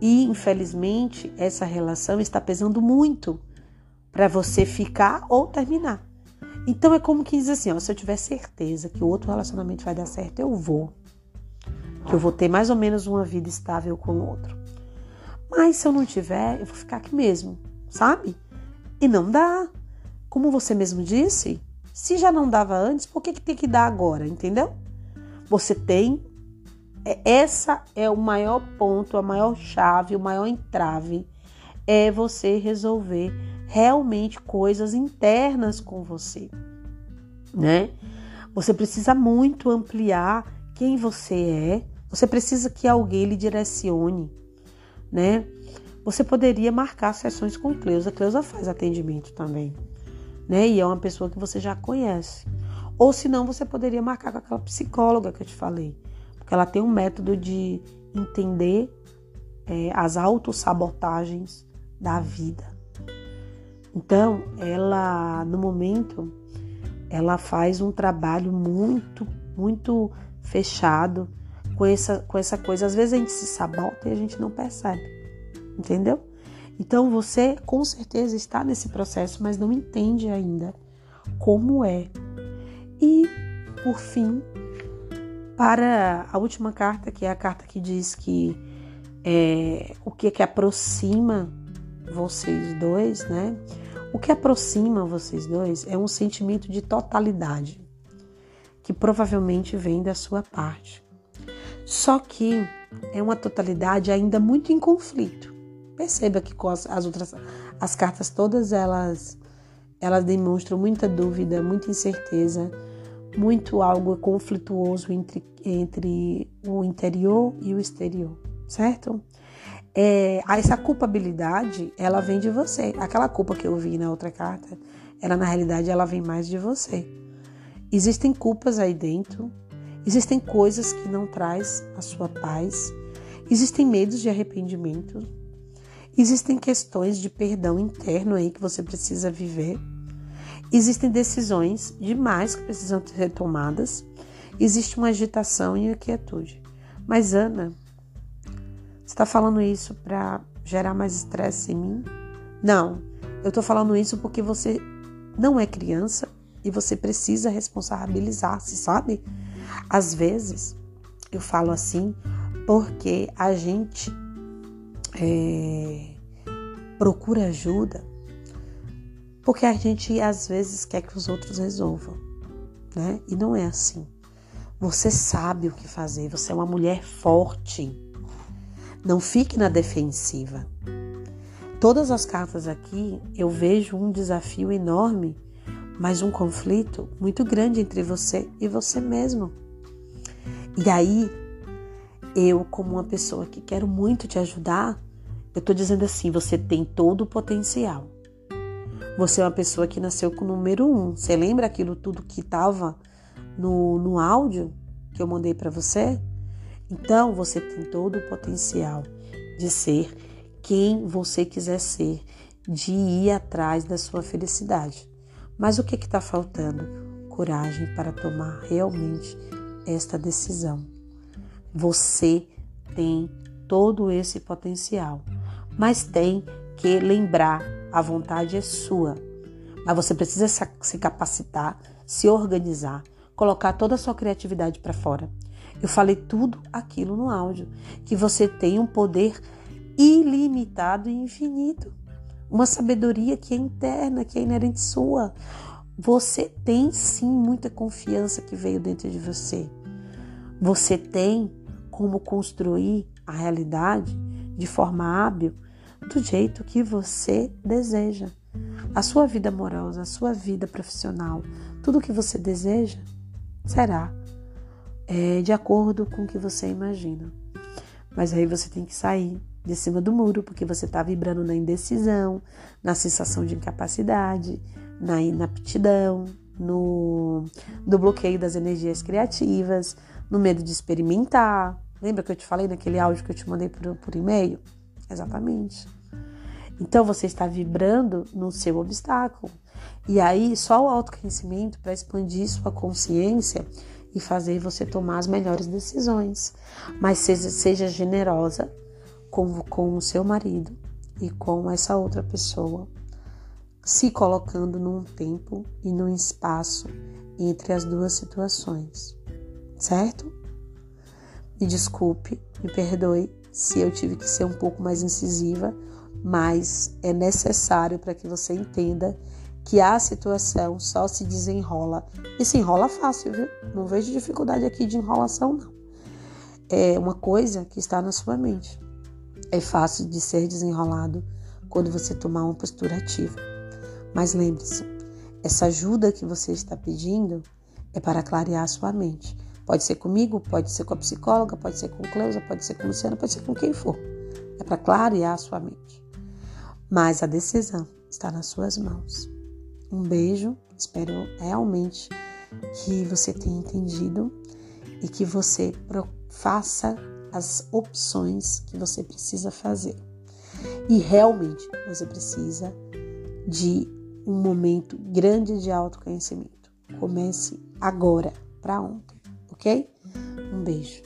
E 0.00 0.24
infelizmente 0.24 1.32
essa 1.36 1.64
relação 1.64 2.20
está 2.20 2.40
pesando 2.40 2.80
muito 2.80 3.40
para 4.12 4.28
você 4.28 4.64
ficar 4.64 5.26
ou 5.28 5.48
terminar. 5.48 6.06
Então 6.66 6.94
é 6.94 7.00
como 7.00 7.24
que 7.24 7.36
diz 7.36 7.48
assim, 7.48 7.72
ó, 7.72 7.80
se 7.80 7.90
eu 7.90 7.96
tiver 7.96 8.16
certeza 8.16 8.88
que 8.88 9.02
o 9.02 9.08
outro 9.08 9.30
relacionamento 9.30 9.84
vai 9.84 9.94
dar 9.94 10.06
certo, 10.06 10.38
eu 10.38 10.54
vou. 10.54 10.92
Que 12.06 12.14
eu 12.14 12.18
vou 12.18 12.30
ter 12.30 12.48
mais 12.48 12.70
ou 12.70 12.76
menos 12.76 13.06
uma 13.06 13.24
vida 13.24 13.48
estável 13.48 13.96
com 13.96 14.12
o 14.12 14.28
outro. 14.28 14.56
Mas 15.50 15.76
se 15.76 15.88
eu 15.88 15.92
não 15.92 16.06
tiver, 16.06 16.60
eu 16.60 16.66
vou 16.66 16.76
ficar 16.76 16.98
aqui 16.98 17.14
mesmo, 17.14 17.58
sabe? 17.88 18.36
E 19.00 19.08
não 19.08 19.30
dá. 19.30 19.68
Como 20.28 20.50
você 20.50 20.76
mesmo 20.76 21.02
disse, 21.02 21.60
se 21.92 22.16
já 22.16 22.30
não 22.30 22.48
dava 22.48 22.76
antes, 22.76 23.04
por 23.04 23.20
que, 23.20 23.32
que 23.32 23.40
tem 23.40 23.56
que 23.56 23.66
dar 23.66 23.86
agora, 23.86 24.28
entendeu? 24.28 24.72
Você 25.48 25.74
tem 25.74 26.24
essa 27.24 27.82
é 27.94 28.08
o 28.10 28.16
maior 28.16 28.60
ponto, 28.76 29.16
a 29.16 29.22
maior 29.22 29.56
chave, 29.56 30.14
o 30.14 30.20
maior 30.20 30.46
entrave 30.46 31.26
é 31.86 32.10
você 32.10 32.58
resolver 32.58 33.32
realmente 33.66 34.40
coisas 34.40 34.94
internas 34.94 35.80
com 35.80 36.02
você, 36.02 36.50
né? 37.54 37.90
Você 38.54 38.74
precisa 38.74 39.14
muito 39.14 39.70
ampliar 39.70 40.44
quem 40.74 40.96
você 40.96 41.34
é. 41.34 41.84
Você 42.10 42.26
precisa 42.26 42.68
que 42.68 42.88
alguém 42.88 43.24
lhe 43.24 43.36
direcione, 43.36 44.30
né? 45.10 45.46
Você 46.04 46.24
poderia 46.24 46.72
marcar 46.72 47.12
sessões 47.12 47.56
com 47.56 47.74
Cleusa. 47.74 48.10
Cleusa 48.10 48.42
faz 48.42 48.66
atendimento 48.66 49.32
também, 49.32 49.74
né? 50.48 50.66
E 50.66 50.80
é 50.80 50.86
uma 50.86 50.96
pessoa 50.96 51.30
que 51.30 51.38
você 51.38 51.60
já 51.60 51.76
conhece. 51.76 52.46
Ou 52.98 53.12
se 53.12 53.28
não, 53.28 53.46
você 53.46 53.64
poderia 53.64 54.02
marcar 54.02 54.32
com 54.32 54.38
aquela 54.38 54.60
psicóloga 54.60 55.32
que 55.32 55.42
eu 55.42 55.46
te 55.46 55.54
falei, 55.54 55.96
porque 56.50 56.54
ela 56.54 56.66
tem 56.66 56.82
um 56.82 56.90
método 56.90 57.36
de 57.36 57.80
entender 58.12 58.92
é, 59.66 59.92
as 59.94 60.16
autossabotagens 60.16 61.64
da 62.00 62.18
vida. 62.18 62.64
Então, 63.94 64.42
ela, 64.58 65.44
no 65.44 65.56
momento, 65.56 66.32
ela 67.08 67.38
faz 67.38 67.80
um 67.80 67.92
trabalho 67.92 68.52
muito, 68.52 69.24
muito 69.56 70.10
fechado 70.40 71.28
com 71.76 71.86
essa, 71.86 72.18
com 72.26 72.36
essa 72.36 72.58
coisa. 72.58 72.86
Às 72.86 72.96
vezes 72.96 73.12
a 73.12 73.16
gente 73.18 73.30
se 73.30 73.46
sabota 73.46 74.08
e 74.08 74.12
a 74.12 74.16
gente 74.16 74.40
não 74.40 74.50
percebe, 74.50 75.02
entendeu? 75.78 76.20
Então 76.80 77.10
você 77.10 77.56
com 77.64 77.84
certeza 77.84 78.34
está 78.34 78.64
nesse 78.64 78.88
processo, 78.88 79.40
mas 79.40 79.56
não 79.56 79.70
entende 79.70 80.28
ainda 80.28 80.74
como 81.38 81.84
é. 81.84 82.10
E, 83.00 83.28
por 83.84 83.98
fim, 83.98 84.42
para 85.60 86.24
a 86.32 86.38
última 86.38 86.72
carta, 86.72 87.12
que 87.12 87.26
é 87.26 87.30
a 87.30 87.36
carta 87.36 87.66
que 87.66 87.78
diz 87.78 88.14
que 88.14 88.56
é, 89.22 89.94
o 90.02 90.10
que 90.10 90.28
é 90.28 90.30
que 90.30 90.42
aproxima 90.42 91.52
vocês 92.14 92.72
dois, 92.80 93.28
né? 93.28 93.54
O 94.10 94.18
que 94.18 94.32
aproxima 94.32 95.04
vocês 95.04 95.46
dois 95.46 95.86
é 95.86 95.98
um 95.98 96.08
sentimento 96.08 96.72
de 96.72 96.80
totalidade, 96.80 97.78
que 98.82 98.90
provavelmente 98.90 99.76
vem 99.76 100.02
da 100.02 100.14
sua 100.14 100.42
parte. 100.42 101.04
Só 101.84 102.18
que 102.18 102.66
é 103.12 103.22
uma 103.22 103.36
totalidade 103.36 104.10
ainda 104.10 104.40
muito 104.40 104.72
em 104.72 104.80
conflito. 104.80 105.54
Perceba 105.94 106.40
que 106.40 106.54
as, 106.68 106.86
as 106.86 107.04
outras 107.04 107.34
as 107.78 107.94
cartas 107.94 108.30
todas 108.30 108.72
elas 108.72 109.36
elas 110.00 110.24
demonstram 110.24 110.78
muita 110.78 111.06
dúvida, 111.06 111.62
muita 111.62 111.90
incerteza, 111.90 112.70
muito 113.36 113.82
algo 113.82 114.16
conflituoso 114.16 115.12
entre, 115.12 115.44
entre 115.64 116.50
o 116.66 116.84
interior 116.84 117.54
e 117.60 117.74
o 117.74 117.78
exterior, 117.78 118.36
certo? 118.66 119.20
é, 119.94 120.40
essa 120.48 120.76
culpabilidade, 120.76 121.92
ela 121.98 122.20
vem 122.20 122.38
de 122.38 122.50
você. 122.50 122.92
Aquela 122.98 123.28
culpa 123.28 123.54
que 123.54 123.66
eu 123.66 123.76
vi 123.76 123.98
na 123.98 124.10
outra 124.10 124.30
carta, 124.30 124.78
ela 125.20 125.36
na 125.36 125.44
realidade 125.44 125.90
ela 125.90 126.04
vem 126.04 126.22
mais 126.22 126.46
de 126.46 126.58
você. 126.58 127.06
Existem 127.92 128.32
culpas 128.32 128.78
aí 128.78 128.94
dentro, 128.94 129.50
existem 130.06 130.38
coisas 130.38 130.92
que 130.92 131.08
não 131.08 131.26
traz 131.26 131.84
a 131.96 132.00
sua 132.00 132.28
paz, 132.28 132.92
existem 133.50 133.84
medos 133.84 134.20
de 134.20 134.28
arrependimento, 134.28 135.26
existem 136.16 136.56
questões 136.56 137.18
de 137.18 137.28
perdão 137.28 137.78
interno 137.78 138.36
aí 138.36 138.50
que 138.50 138.60
você 138.60 138.80
precisa 138.82 139.30
viver, 139.30 139.76
existem 140.72 141.10
decisões 141.10 141.94
demais 142.00 142.54
que 142.54 142.62
precisam 142.62 143.02
ser 143.04 143.30
tomadas, 143.30 144.04
existe 144.58 144.96
uma 144.98 145.08
agitação 145.08 145.76
e 145.76 145.90
inquietude. 145.90 146.62
Mas 147.06 147.34
Ana, 147.34 147.72
você 149.04 149.14
está 149.14 149.26
falando 149.26 149.60
isso 149.60 149.94
para 149.94 150.40
gerar 150.64 150.94
mais 150.94 151.14
estresse 151.16 151.72
em 151.72 151.76
mim? 151.76 152.04
Não, 152.62 153.02
eu 153.42 153.48
estou 153.48 153.62
falando 153.62 153.96
isso 153.96 154.18
porque 154.18 154.42
você 154.42 154.80
não 155.36 155.58
é 155.58 155.66
criança 155.66 156.28
e 156.62 156.70
você 156.70 156.94
precisa 156.94 157.50
responsabilizar-se, 157.50 158.76
sabe? 158.76 159.22
Às 159.88 160.14
vezes 160.14 160.76
eu 161.32 161.40
falo 161.40 161.70
assim 161.70 162.14
porque 162.66 163.28
a 163.34 163.54
gente 163.54 164.12
é, 165.20 166.14
procura 166.98 167.46
ajuda 167.46 168.04
porque 169.42 169.66
a 169.66 169.72
gente 169.72 170.20
às 170.20 170.48
vezes 170.48 170.84
quer 170.84 171.02
que 171.02 171.16
os 171.16 171.28
outros 171.28 171.58
resolvam, 171.58 172.16
né? 172.94 173.20
E 173.28 173.34
não 173.34 173.56
é 173.56 173.64
assim. 173.64 174.06
Você 174.78 175.10
sabe 175.10 175.68
o 175.68 175.72
que 175.72 175.86
fazer, 175.86 176.28
você 176.28 176.52
é 176.52 176.54
uma 176.54 176.66
mulher 176.66 177.02
forte. 177.02 177.94
Não 179.04 179.20
fique 179.20 179.58
na 179.58 179.68
defensiva. 179.68 180.66
Todas 181.80 182.10
as 182.10 182.26
cartas 182.26 182.68
aqui 182.68 183.20
eu 183.34 183.48
vejo 183.48 183.96
um 183.96 184.10
desafio 184.10 184.70
enorme, 184.70 185.36
mas 185.98 186.22
um 186.22 186.30
conflito 186.30 187.08
muito 187.18 187.44
grande 187.44 187.80
entre 187.80 188.02
você 188.02 188.48
e 188.60 188.68
você 188.68 189.00
mesmo. 189.00 189.52
E 190.82 190.88
aí, 190.88 191.30
eu, 192.34 192.64
como 192.70 192.92
uma 192.92 193.04
pessoa 193.04 193.44
que 193.44 193.60
quero 193.60 193.86
muito 193.86 194.28
te 194.28 194.38
ajudar, 194.38 195.02
eu 195.54 195.60
tô 195.60 195.74
dizendo 195.74 196.04
assim: 196.04 196.30
você 196.30 196.56
tem 196.56 196.84
todo 196.84 197.22
o 197.22 197.26
potencial. 197.26 198.06
Você 199.20 199.42
é 199.42 199.44
uma 199.44 199.50
pessoa 199.50 199.86
que 199.86 200.00
nasceu 200.00 200.30
com 200.30 200.46
o 200.46 200.48
número 200.48 200.86
um. 200.86 201.14
Você 201.14 201.36
lembra 201.36 201.66
aquilo 201.66 201.94
tudo 201.94 202.22
que 202.22 202.40
estava 202.40 202.96
no, 203.58 203.98
no 203.98 204.18
áudio 204.18 204.72
que 205.12 205.20
eu 205.22 205.26
mandei 205.26 205.52
para 205.52 205.68
você? 205.68 206.18
Então 206.90 207.34
você 207.34 207.60
tem 207.60 207.84
todo 207.84 208.16
o 208.16 208.28
potencial 208.30 209.02
de 209.58 209.68
ser 209.68 210.10
quem 210.62 211.06
você 211.06 211.44
quiser 211.44 211.78
ser, 211.78 212.22
de 212.66 212.92
ir 212.92 213.30
atrás 213.30 213.84
da 213.84 213.98
sua 213.98 214.22
felicidade. 214.22 215.06
Mas 215.58 215.78
o 215.78 215.84
que 215.84 215.96
está 215.96 216.22
faltando? 216.22 216.88
Coragem 217.28 217.94
para 217.94 218.12
tomar 218.12 218.60
realmente 218.70 219.36
esta 219.86 220.18
decisão. 220.18 220.82
Você 221.74 222.48
tem 222.94 223.30
todo 223.68 224.10
esse 224.10 224.40
potencial, 224.40 225.22
mas 225.76 226.04
tem 226.04 226.42
que 226.78 226.98
lembrar: 226.98 227.79
a 227.92 228.00
vontade 228.00 228.56
é 228.56 228.60
sua. 228.60 229.14
Mas 229.84 229.96
você 229.96 230.14
precisa 230.14 230.46
se 230.48 230.98
capacitar, 230.98 231.78
se 232.06 232.28
organizar, 232.28 233.02
colocar 233.34 233.72
toda 233.72 233.94
a 233.94 233.98
sua 233.98 234.14
criatividade 234.14 234.80
para 234.80 234.92
fora 234.92 235.30
eu 235.82 235.88
falei 235.88 236.14
tudo 236.14 236.60
aquilo 236.72 237.16
no 237.16 237.30
áudio, 237.30 237.68
que 238.04 238.14
você 238.14 238.46
tem 238.46 238.78
um 238.78 238.86
poder 238.86 239.40
ilimitado 239.96 241.08
e 241.08 241.12
infinito, 241.12 241.92
uma 242.50 242.66
sabedoria 242.66 243.36
que 243.36 243.54
é 243.54 243.56
interna, 243.56 244.24
que 244.24 244.38
é 244.38 244.42
inerente 244.42 244.80
sua. 244.80 245.32
Você 245.98 246.48
tem 246.64 246.92
sim 246.92 247.30
muita 247.30 247.70
confiança 247.70 248.42
que 248.42 248.56
veio 248.56 248.80
dentro 248.80 249.08
de 249.10 249.18
você. 249.18 249.70
Você 250.60 250.98
tem 250.98 251.50
como 251.90 252.20
construir 252.20 253.08
a 253.26 253.32
realidade 253.32 254.16
de 254.56 254.66
forma 254.66 255.04
hábil, 255.04 255.54
do 256.08 256.20
jeito 256.22 256.64
que 256.64 256.82
você 256.82 257.52
deseja. 257.64 258.28
A 258.94 259.02
sua 259.02 259.26
vida 259.26 259.48
amorosa, 259.48 260.02
a 260.02 260.04
sua 260.04 260.32
vida 260.32 260.66
profissional, 260.66 261.42
tudo 261.82 262.00
que 262.00 262.12
você 262.12 262.36
deseja 262.36 262.98
será 263.64 264.12
é, 265.06 265.42
de 265.42 265.52
acordo 265.52 266.06
com 266.06 266.24
o 266.24 266.26
que 266.26 266.38
você 266.38 266.68
imagina. 266.68 267.32
Mas 268.16 268.32
aí 268.32 268.46
você 268.46 268.68
tem 268.68 268.84
que 268.84 268.94
sair 268.94 269.40
de 269.64 269.76
cima 269.76 270.00
do 270.00 270.12
muro, 270.12 270.42
porque 270.42 270.64
você 270.64 270.86
está 270.86 271.02
vibrando 271.02 271.44
na 271.44 271.54
indecisão, 271.54 272.42
na 272.82 272.94
sensação 272.94 273.44
de 273.44 273.54
incapacidade, 273.54 274.60
na 275.00 275.20
inaptidão, 275.20 276.24
no, 276.58 277.44
no 277.86 277.98
bloqueio 277.98 278.38
das 278.38 278.56
energias 278.56 279.02
criativas, 279.02 279.96
no 280.30 280.38
medo 280.38 280.62
de 280.62 280.70
experimentar. 280.70 281.80
Lembra 282.00 282.22
que 282.22 282.32
eu 282.32 282.36
te 282.36 282.46
falei 282.46 282.66
naquele 282.66 282.98
áudio 282.98 283.24
que 283.24 283.30
eu 283.30 283.36
te 283.36 283.48
mandei 283.48 283.68
por, 283.68 283.94
por 283.96 284.14
e-mail? 284.14 284.58
Exatamente. 285.10 285.88
Então 286.80 287.04
você 287.04 287.26
está 287.26 287.46
vibrando 287.46 288.24
no 288.32 288.50
seu 288.50 288.78
obstáculo. 288.78 289.52
E 290.08 290.20
aí, 290.20 290.56
só 290.56 290.82
o 290.82 290.88
autoconhecimento 290.88 291.78
para 291.80 291.92
expandir 291.92 292.48
sua 292.48 292.72
consciência 292.72 293.66
e 294.14 294.20
fazer 294.20 294.58
você 294.58 294.86
tomar 294.86 295.18
as 295.18 295.26
melhores 295.26 295.66
decisões. 295.66 296.54
Mas 297.00 297.18
seja, 297.18 297.50
seja 297.50 297.88
generosa 297.88 298.72
com, 299.30 299.60
com 299.62 299.96
o 299.96 300.00
seu 300.00 300.24
marido 300.24 300.76
e 301.20 301.30
com 301.30 301.70
essa 301.70 301.96
outra 301.96 302.22
pessoa, 302.22 302.88
se 303.84 304.10
colocando 304.10 304.78
num 304.78 305.04
tempo 305.04 305.64
e 305.82 305.92
num 305.92 306.12
espaço 306.14 306.88
entre 307.38 307.72
as 307.72 307.84
duas 307.84 308.14
situações, 308.14 309.16
certo? 309.78 310.32
Me 311.60 311.66
desculpe, 311.66 312.40
me 312.62 312.72
perdoe 312.72 313.30
se 313.52 313.80
eu 313.80 313.90
tive 313.90 314.16
que 314.16 314.28
ser 314.28 314.44
um 314.44 314.52
pouco 314.52 314.82
mais 314.82 315.02
incisiva, 315.02 315.74
mas 316.22 316.96
é 317.02 317.12
necessário 317.12 317.98
para 317.98 318.14
que 318.14 318.28
você 318.28 318.52
entenda 318.52 319.18
que 319.64 319.80
a 319.80 319.98
situação 319.98 320.78
só 320.78 321.06
se 321.06 321.24
desenrola 321.24 322.04
e 322.38 322.44
se 322.44 322.58
enrola 322.58 322.88
fácil, 322.88 323.32
viu? 323.32 323.48
Não 323.74 323.86
vejo 323.86 324.12
dificuldade 324.12 324.64
aqui 324.64 324.86
de 324.86 324.96
enrolação, 324.96 325.54
não. 325.54 325.72
é 326.68 326.98
uma 326.98 327.14
coisa 327.14 327.64
que 327.64 327.78
está 327.78 328.00
na 328.00 328.12
sua 328.12 328.36
mente. 328.36 328.80
É 329.50 329.60
fácil 329.60 330.06
de 330.06 330.20
ser 330.20 330.46
desenrolado 330.46 331.24
quando 331.68 331.90
você 331.90 332.14
tomar 332.14 332.44
uma 332.44 332.54
postura 332.54 332.96
ativa. 332.96 333.36
Mas 334.14 334.34
lembre-se, 334.34 334.84
essa 335.42 335.66
ajuda 335.66 336.12
que 336.12 336.24
você 336.24 336.52
está 336.52 336.76
pedindo 336.76 337.42
é 337.92 338.00
para 338.00 338.22
clarear 338.22 338.64
a 338.64 338.68
sua 338.68 338.92
mente. 338.92 339.36
Pode 339.66 339.84
ser 339.84 339.96
comigo, 339.96 340.40
pode 340.40 340.70
ser 340.70 340.84
com 340.84 340.94
a 340.94 340.96
psicóloga, 340.96 341.56
pode 341.56 341.78
ser 341.78 341.88
com 341.88 342.02
Cleusa, 342.02 342.40
pode 342.40 342.64
ser 342.64 342.74
com 342.74 342.86
Luciana, 342.86 343.16
pode 343.16 343.32
ser 343.32 343.42
com 343.42 343.54
quem 343.54 343.72
for. 343.72 343.96
É 344.58 344.64
para 344.64 344.76
clarear 344.76 345.34
a 345.34 345.38
sua 345.38 345.60
mente. 345.60 346.02
Mas 346.90 347.22
a 347.22 347.26
decisão 347.26 347.86
está 348.08 348.30
nas 348.30 348.46
suas 348.46 348.76
mãos. 348.76 349.30
Um 349.92 350.02
beijo, 350.02 350.56
espero 350.76 351.12
realmente 351.38 352.08
que 352.84 353.04
você 353.04 353.32
tenha 353.32 353.58
entendido 353.58 354.32
e 355.02 355.08
que 355.08 355.24
você 355.24 355.72
faça 356.28 356.96
as 357.32 357.66
opções 357.70 358.60
que 358.66 358.76
você 358.76 359.02
precisa 359.02 359.50
fazer. 359.50 359.96
E 360.88 360.98
realmente 360.98 361.68
você 361.88 362.04
precisa 362.06 362.74
de 363.46 363.88
um 364.26 364.34
momento 364.34 364.98
grande 364.98 365.60
de 365.60 365.70
autoconhecimento. 365.70 366.70
Comece 366.98 367.60
agora, 367.80 368.32
para 368.60 368.80
ontem, 368.80 369.19
ok? 369.60 369.86
Um 370.54 370.64
beijo. 370.64 371.02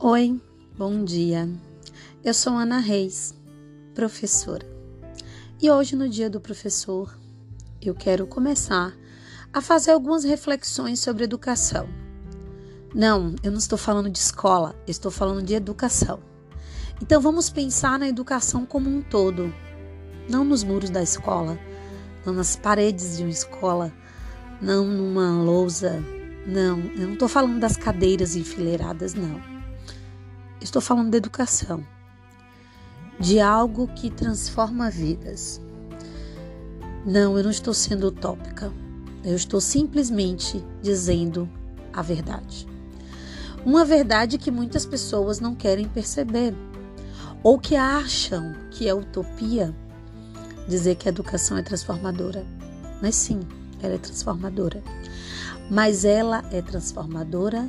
Oi, 0.00 0.40
bom 0.76 1.04
dia. 1.04 1.48
Eu 2.22 2.34
sou 2.34 2.52
Ana 2.52 2.78
Reis, 2.78 3.34
professora. 3.94 4.66
E 5.60 5.70
hoje, 5.70 5.96
no 5.96 6.08
Dia 6.08 6.28
do 6.28 6.40
Professor, 6.40 7.18
eu 7.82 7.94
quero 7.94 8.26
começar 8.26 8.94
a 9.58 9.60
fazer 9.60 9.90
algumas 9.90 10.22
reflexões 10.22 11.00
sobre 11.00 11.24
educação. 11.24 11.88
Não, 12.94 13.34
eu 13.42 13.50
não 13.50 13.58
estou 13.58 13.76
falando 13.76 14.08
de 14.08 14.18
escola, 14.18 14.74
estou 14.86 15.10
falando 15.10 15.42
de 15.42 15.52
educação. 15.52 16.20
Então 17.02 17.20
vamos 17.20 17.50
pensar 17.50 17.98
na 17.98 18.08
educação 18.08 18.64
como 18.64 18.88
um 18.88 19.02
todo, 19.02 19.52
não 20.30 20.44
nos 20.44 20.62
muros 20.62 20.90
da 20.90 21.02
escola, 21.02 21.58
não 22.24 22.32
nas 22.32 22.54
paredes 22.54 23.16
de 23.16 23.24
uma 23.24 23.32
escola, 23.32 23.92
não 24.62 24.84
numa 24.84 25.42
lousa, 25.42 26.02
não, 26.46 26.78
eu 26.96 27.08
não 27.08 27.14
estou 27.14 27.28
falando 27.28 27.58
das 27.58 27.76
cadeiras 27.76 28.36
enfileiradas, 28.36 29.14
não. 29.14 29.42
Estou 30.60 30.80
falando 30.80 31.10
de 31.10 31.16
educação, 31.16 31.84
de 33.18 33.40
algo 33.40 33.88
que 33.88 34.08
transforma 34.08 34.88
vidas. 34.88 35.60
Não, 37.04 37.36
eu 37.36 37.42
não 37.42 37.50
estou 37.50 37.74
sendo 37.74 38.06
utópica. 38.06 38.72
Eu 39.24 39.34
estou 39.34 39.60
simplesmente 39.60 40.64
dizendo 40.82 41.48
a 41.92 42.02
verdade. 42.02 42.66
Uma 43.64 43.84
verdade 43.84 44.38
que 44.38 44.50
muitas 44.50 44.86
pessoas 44.86 45.40
não 45.40 45.54
querem 45.54 45.88
perceber 45.88 46.54
ou 47.42 47.58
que 47.58 47.76
acham 47.76 48.54
que 48.70 48.88
é 48.88 48.94
utopia 48.94 49.74
dizer 50.68 50.96
que 50.96 51.08
a 51.08 51.10
educação 51.10 51.56
é 51.56 51.62
transformadora. 51.62 52.44
Mas 53.00 53.16
sim, 53.16 53.40
ela 53.82 53.94
é 53.94 53.98
transformadora. 53.98 54.82
Mas 55.70 56.04
ela 56.04 56.44
é 56.52 56.62
transformadora 56.62 57.68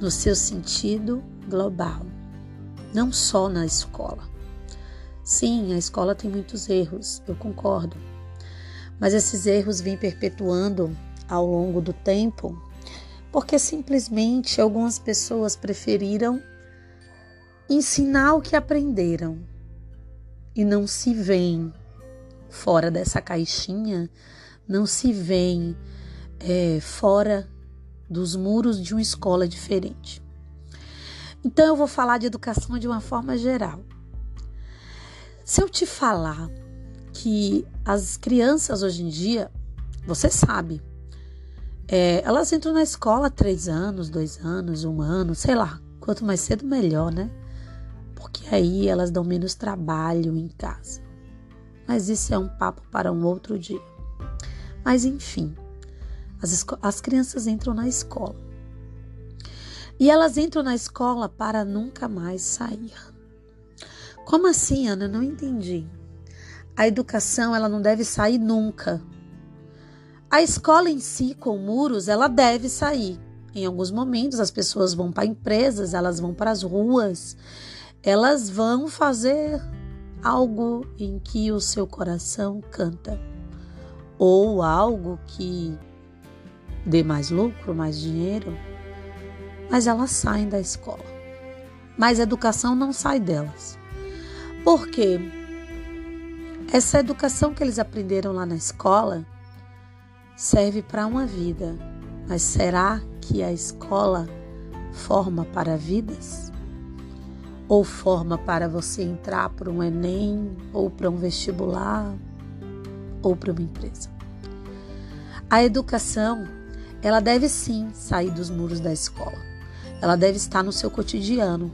no 0.00 0.10
seu 0.10 0.34
sentido 0.34 1.22
global, 1.48 2.06
não 2.94 3.12
só 3.12 3.48
na 3.48 3.66
escola. 3.66 4.22
Sim, 5.24 5.74
a 5.74 5.78
escola 5.78 6.14
tem 6.14 6.30
muitos 6.30 6.68
erros, 6.68 7.22
eu 7.26 7.34
concordo. 7.34 7.96
Mas 8.98 9.14
esses 9.14 9.46
erros 9.46 9.80
vêm 9.80 9.96
perpetuando 9.96 10.96
ao 11.28 11.46
longo 11.46 11.80
do 11.80 11.92
tempo 11.92 12.60
porque 13.30 13.58
simplesmente 13.58 14.60
algumas 14.60 14.98
pessoas 14.98 15.54
preferiram 15.54 16.42
ensinar 17.68 18.34
o 18.34 18.40
que 18.40 18.56
aprenderam 18.56 19.38
e 20.56 20.64
não 20.64 20.86
se 20.86 21.14
veem 21.14 21.72
fora 22.48 22.90
dessa 22.90 23.20
caixinha, 23.20 24.10
não 24.66 24.86
se 24.86 25.12
veem 25.12 25.76
é, 26.40 26.80
fora 26.80 27.48
dos 28.08 28.34
muros 28.34 28.82
de 28.82 28.94
uma 28.94 29.02
escola 29.02 29.46
diferente. 29.46 30.22
Então 31.44 31.66
eu 31.66 31.76
vou 31.76 31.86
falar 31.86 32.18
de 32.18 32.26
educação 32.26 32.78
de 32.78 32.88
uma 32.88 33.00
forma 33.00 33.36
geral. 33.36 33.84
Se 35.44 35.62
eu 35.62 35.68
te 35.68 35.86
falar 35.86 36.50
que 37.20 37.66
as 37.84 38.16
crianças 38.16 38.84
hoje 38.84 39.02
em 39.02 39.08
dia, 39.08 39.50
você 40.06 40.30
sabe, 40.30 40.80
é, 41.88 42.22
elas 42.24 42.52
entram 42.52 42.72
na 42.72 42.82
escola 42.82 43.28
três 43.28 43.68
anos, 43.68 44.08
dois 44.08 44.38
anos, 44.44 44.84
um 44.84 45.02
ano, 45.02 45.34
sei 45.34 45.56
lá. 45.56 45.80
Quanto 45.98 46.24
mais 46.24 46.40
cedo, 46.40 46.64
melhor, 46.64 47.12
né? 47.12 47.28
Porque 48.14 48.54
aí 48.54 48.86
elas 48.86 49.10
dão 49.10 49.24
menos 49.24 49.56
trabalho 49.56 50.36
em 50.36 50.46
casa. 50.46 51.00
Mas 51.88 52.08
isso 52.08 52.32
é 52.32 52.38
um 52.38 52.48
papo 52.48 52.82
para 52.92 53.10
um 53.10 53.24
outro 53.24 53.58
dia. 53.58 53.82
Mas 54.84 55.04
enfim, 55.04 55.56
as, 56.40 56.64
as 56.80 57.00
crianças 57.00 57.48
entram 57.48 57.74
na 57.74 57.88
escola. 57.88 58.36
E 59.98 60.08
elas 60.08 60.38
entram 60.38 60.62
na 60.62 60.74
escola 60.74 61.28
para 61.28 61.64
nunca 61.64 62.06
mais 62.08 62.42
sair. 62.42 62.94
Como 64.24 64.46
assim, 64.46 64.86
Ana? 64.86 65.06
Eu 65.06 65.08
não 65.08 65.22
entendi. 65.22 65.84
A 66.78 66.86
educação 66.86 67.56
ela 67.56 67.68
não 67.68 67.82
deve 67.82 68.04
sair 68.04 68.38
nunca. 68.38 69.02
A 70.30 70.40
escola 70.40 70.88
em 70.88 71.00
si, 71.00 71.34
com 71.34 71.58
muros, 71.58 72.06
ela 72.06 72.28
deve 72.28 72.68
sair. 72.68 73.18
Em 73.52 73.66
alguns 73.66 73.90
momentos, 73.90 74.38
as 74.38 74.52
pessoas 74.52 74.94
vão 74.94 75.10
para 75.10 75.26
empresas, 75.26 75.92
elas 75.92 76.20
vão 76.20 76.32
para 76.32 76.52
as 76.52 76.62
ruas, 76.62 77.36
elas 78.00 78.48
vão 78.48 78.86
fazer 78.86 79.60
algo 80.22 80.86
em 80.96 81.18
que 81.18 81.50
o 81.50 81.58
seu 81.58 81.84
coração 81.84 82.60
canta, 82.70 83.20
ou 84.16 84.62
algo 84.62 85.18
que 85.26 85.76
dê 86.86 87.02
mais 87.02 87.28
lucro, 87.28 87.74
mais 87.74 87.98
dinheiro, 87.98 88.56
mas 89.68 89.88
elas 89.88 90.12
saem 90.12 90.48
da 90.48 90.60
escola. 90.60 91.04
Mas 91.96 92.20
a 92.20 92.22
educação 92.22 92.76
não 92.76 92.92
sai 92.92 93.18
delas. 93.18 93.76
Por 94.62 94.86
quê? 94.86 95.37
Essa 96.70 97.00
educação 97.00 97.54
que 97.54 97.62
eles 97.62 97.78
aprenderam 97.78 98.30
lá 98.32 98.44
na 98.44 98.54
escola 98.54 99.24
serve 100.36 100.82
para 100.82 101.06
uma 101.06 101.24
vida, 101.24 101.74
mas 102.28 102.42
será 102.42 103.00
que 103.22 103.42
a 103.42 103.50
escola 103.50 104.28
forma 104.92 105.46
para 105.46 105.78
vidas? 105.78 106.52
Ou 107.66 107.82
forma 107.82 108.36
para 108.36 108.68
você 108.68 109.02
entrar 109.02 109.48
para 109.48 109.70
um 109.70 109.82
Enem, 109.82 110.54
ou 110.70 110.90
para 110.90 111.08
um 111.08 111.16
vestibular, 111.16 112.14
ou 113.22 113.34
para 113.34 113.50
uma 113.50 113.62
empresa? 113.62 114.10
A 115.48 115.64
educação, 115.64 116.46
ela 117.02 117.20
deve 117.20 117.48
sim 117.48 117.88
sair 117.94 118.30
dos 118.30 118.50
muros 118.50 118.78
da 118.78 118.92
escola. 118.92 119.38
Ela 120.02 120.16
deve 120.16 120.36
estar 120.36 120.62
no 120.62 120.72
seu 120.72 120.90
cotidiano. 120.90 121.72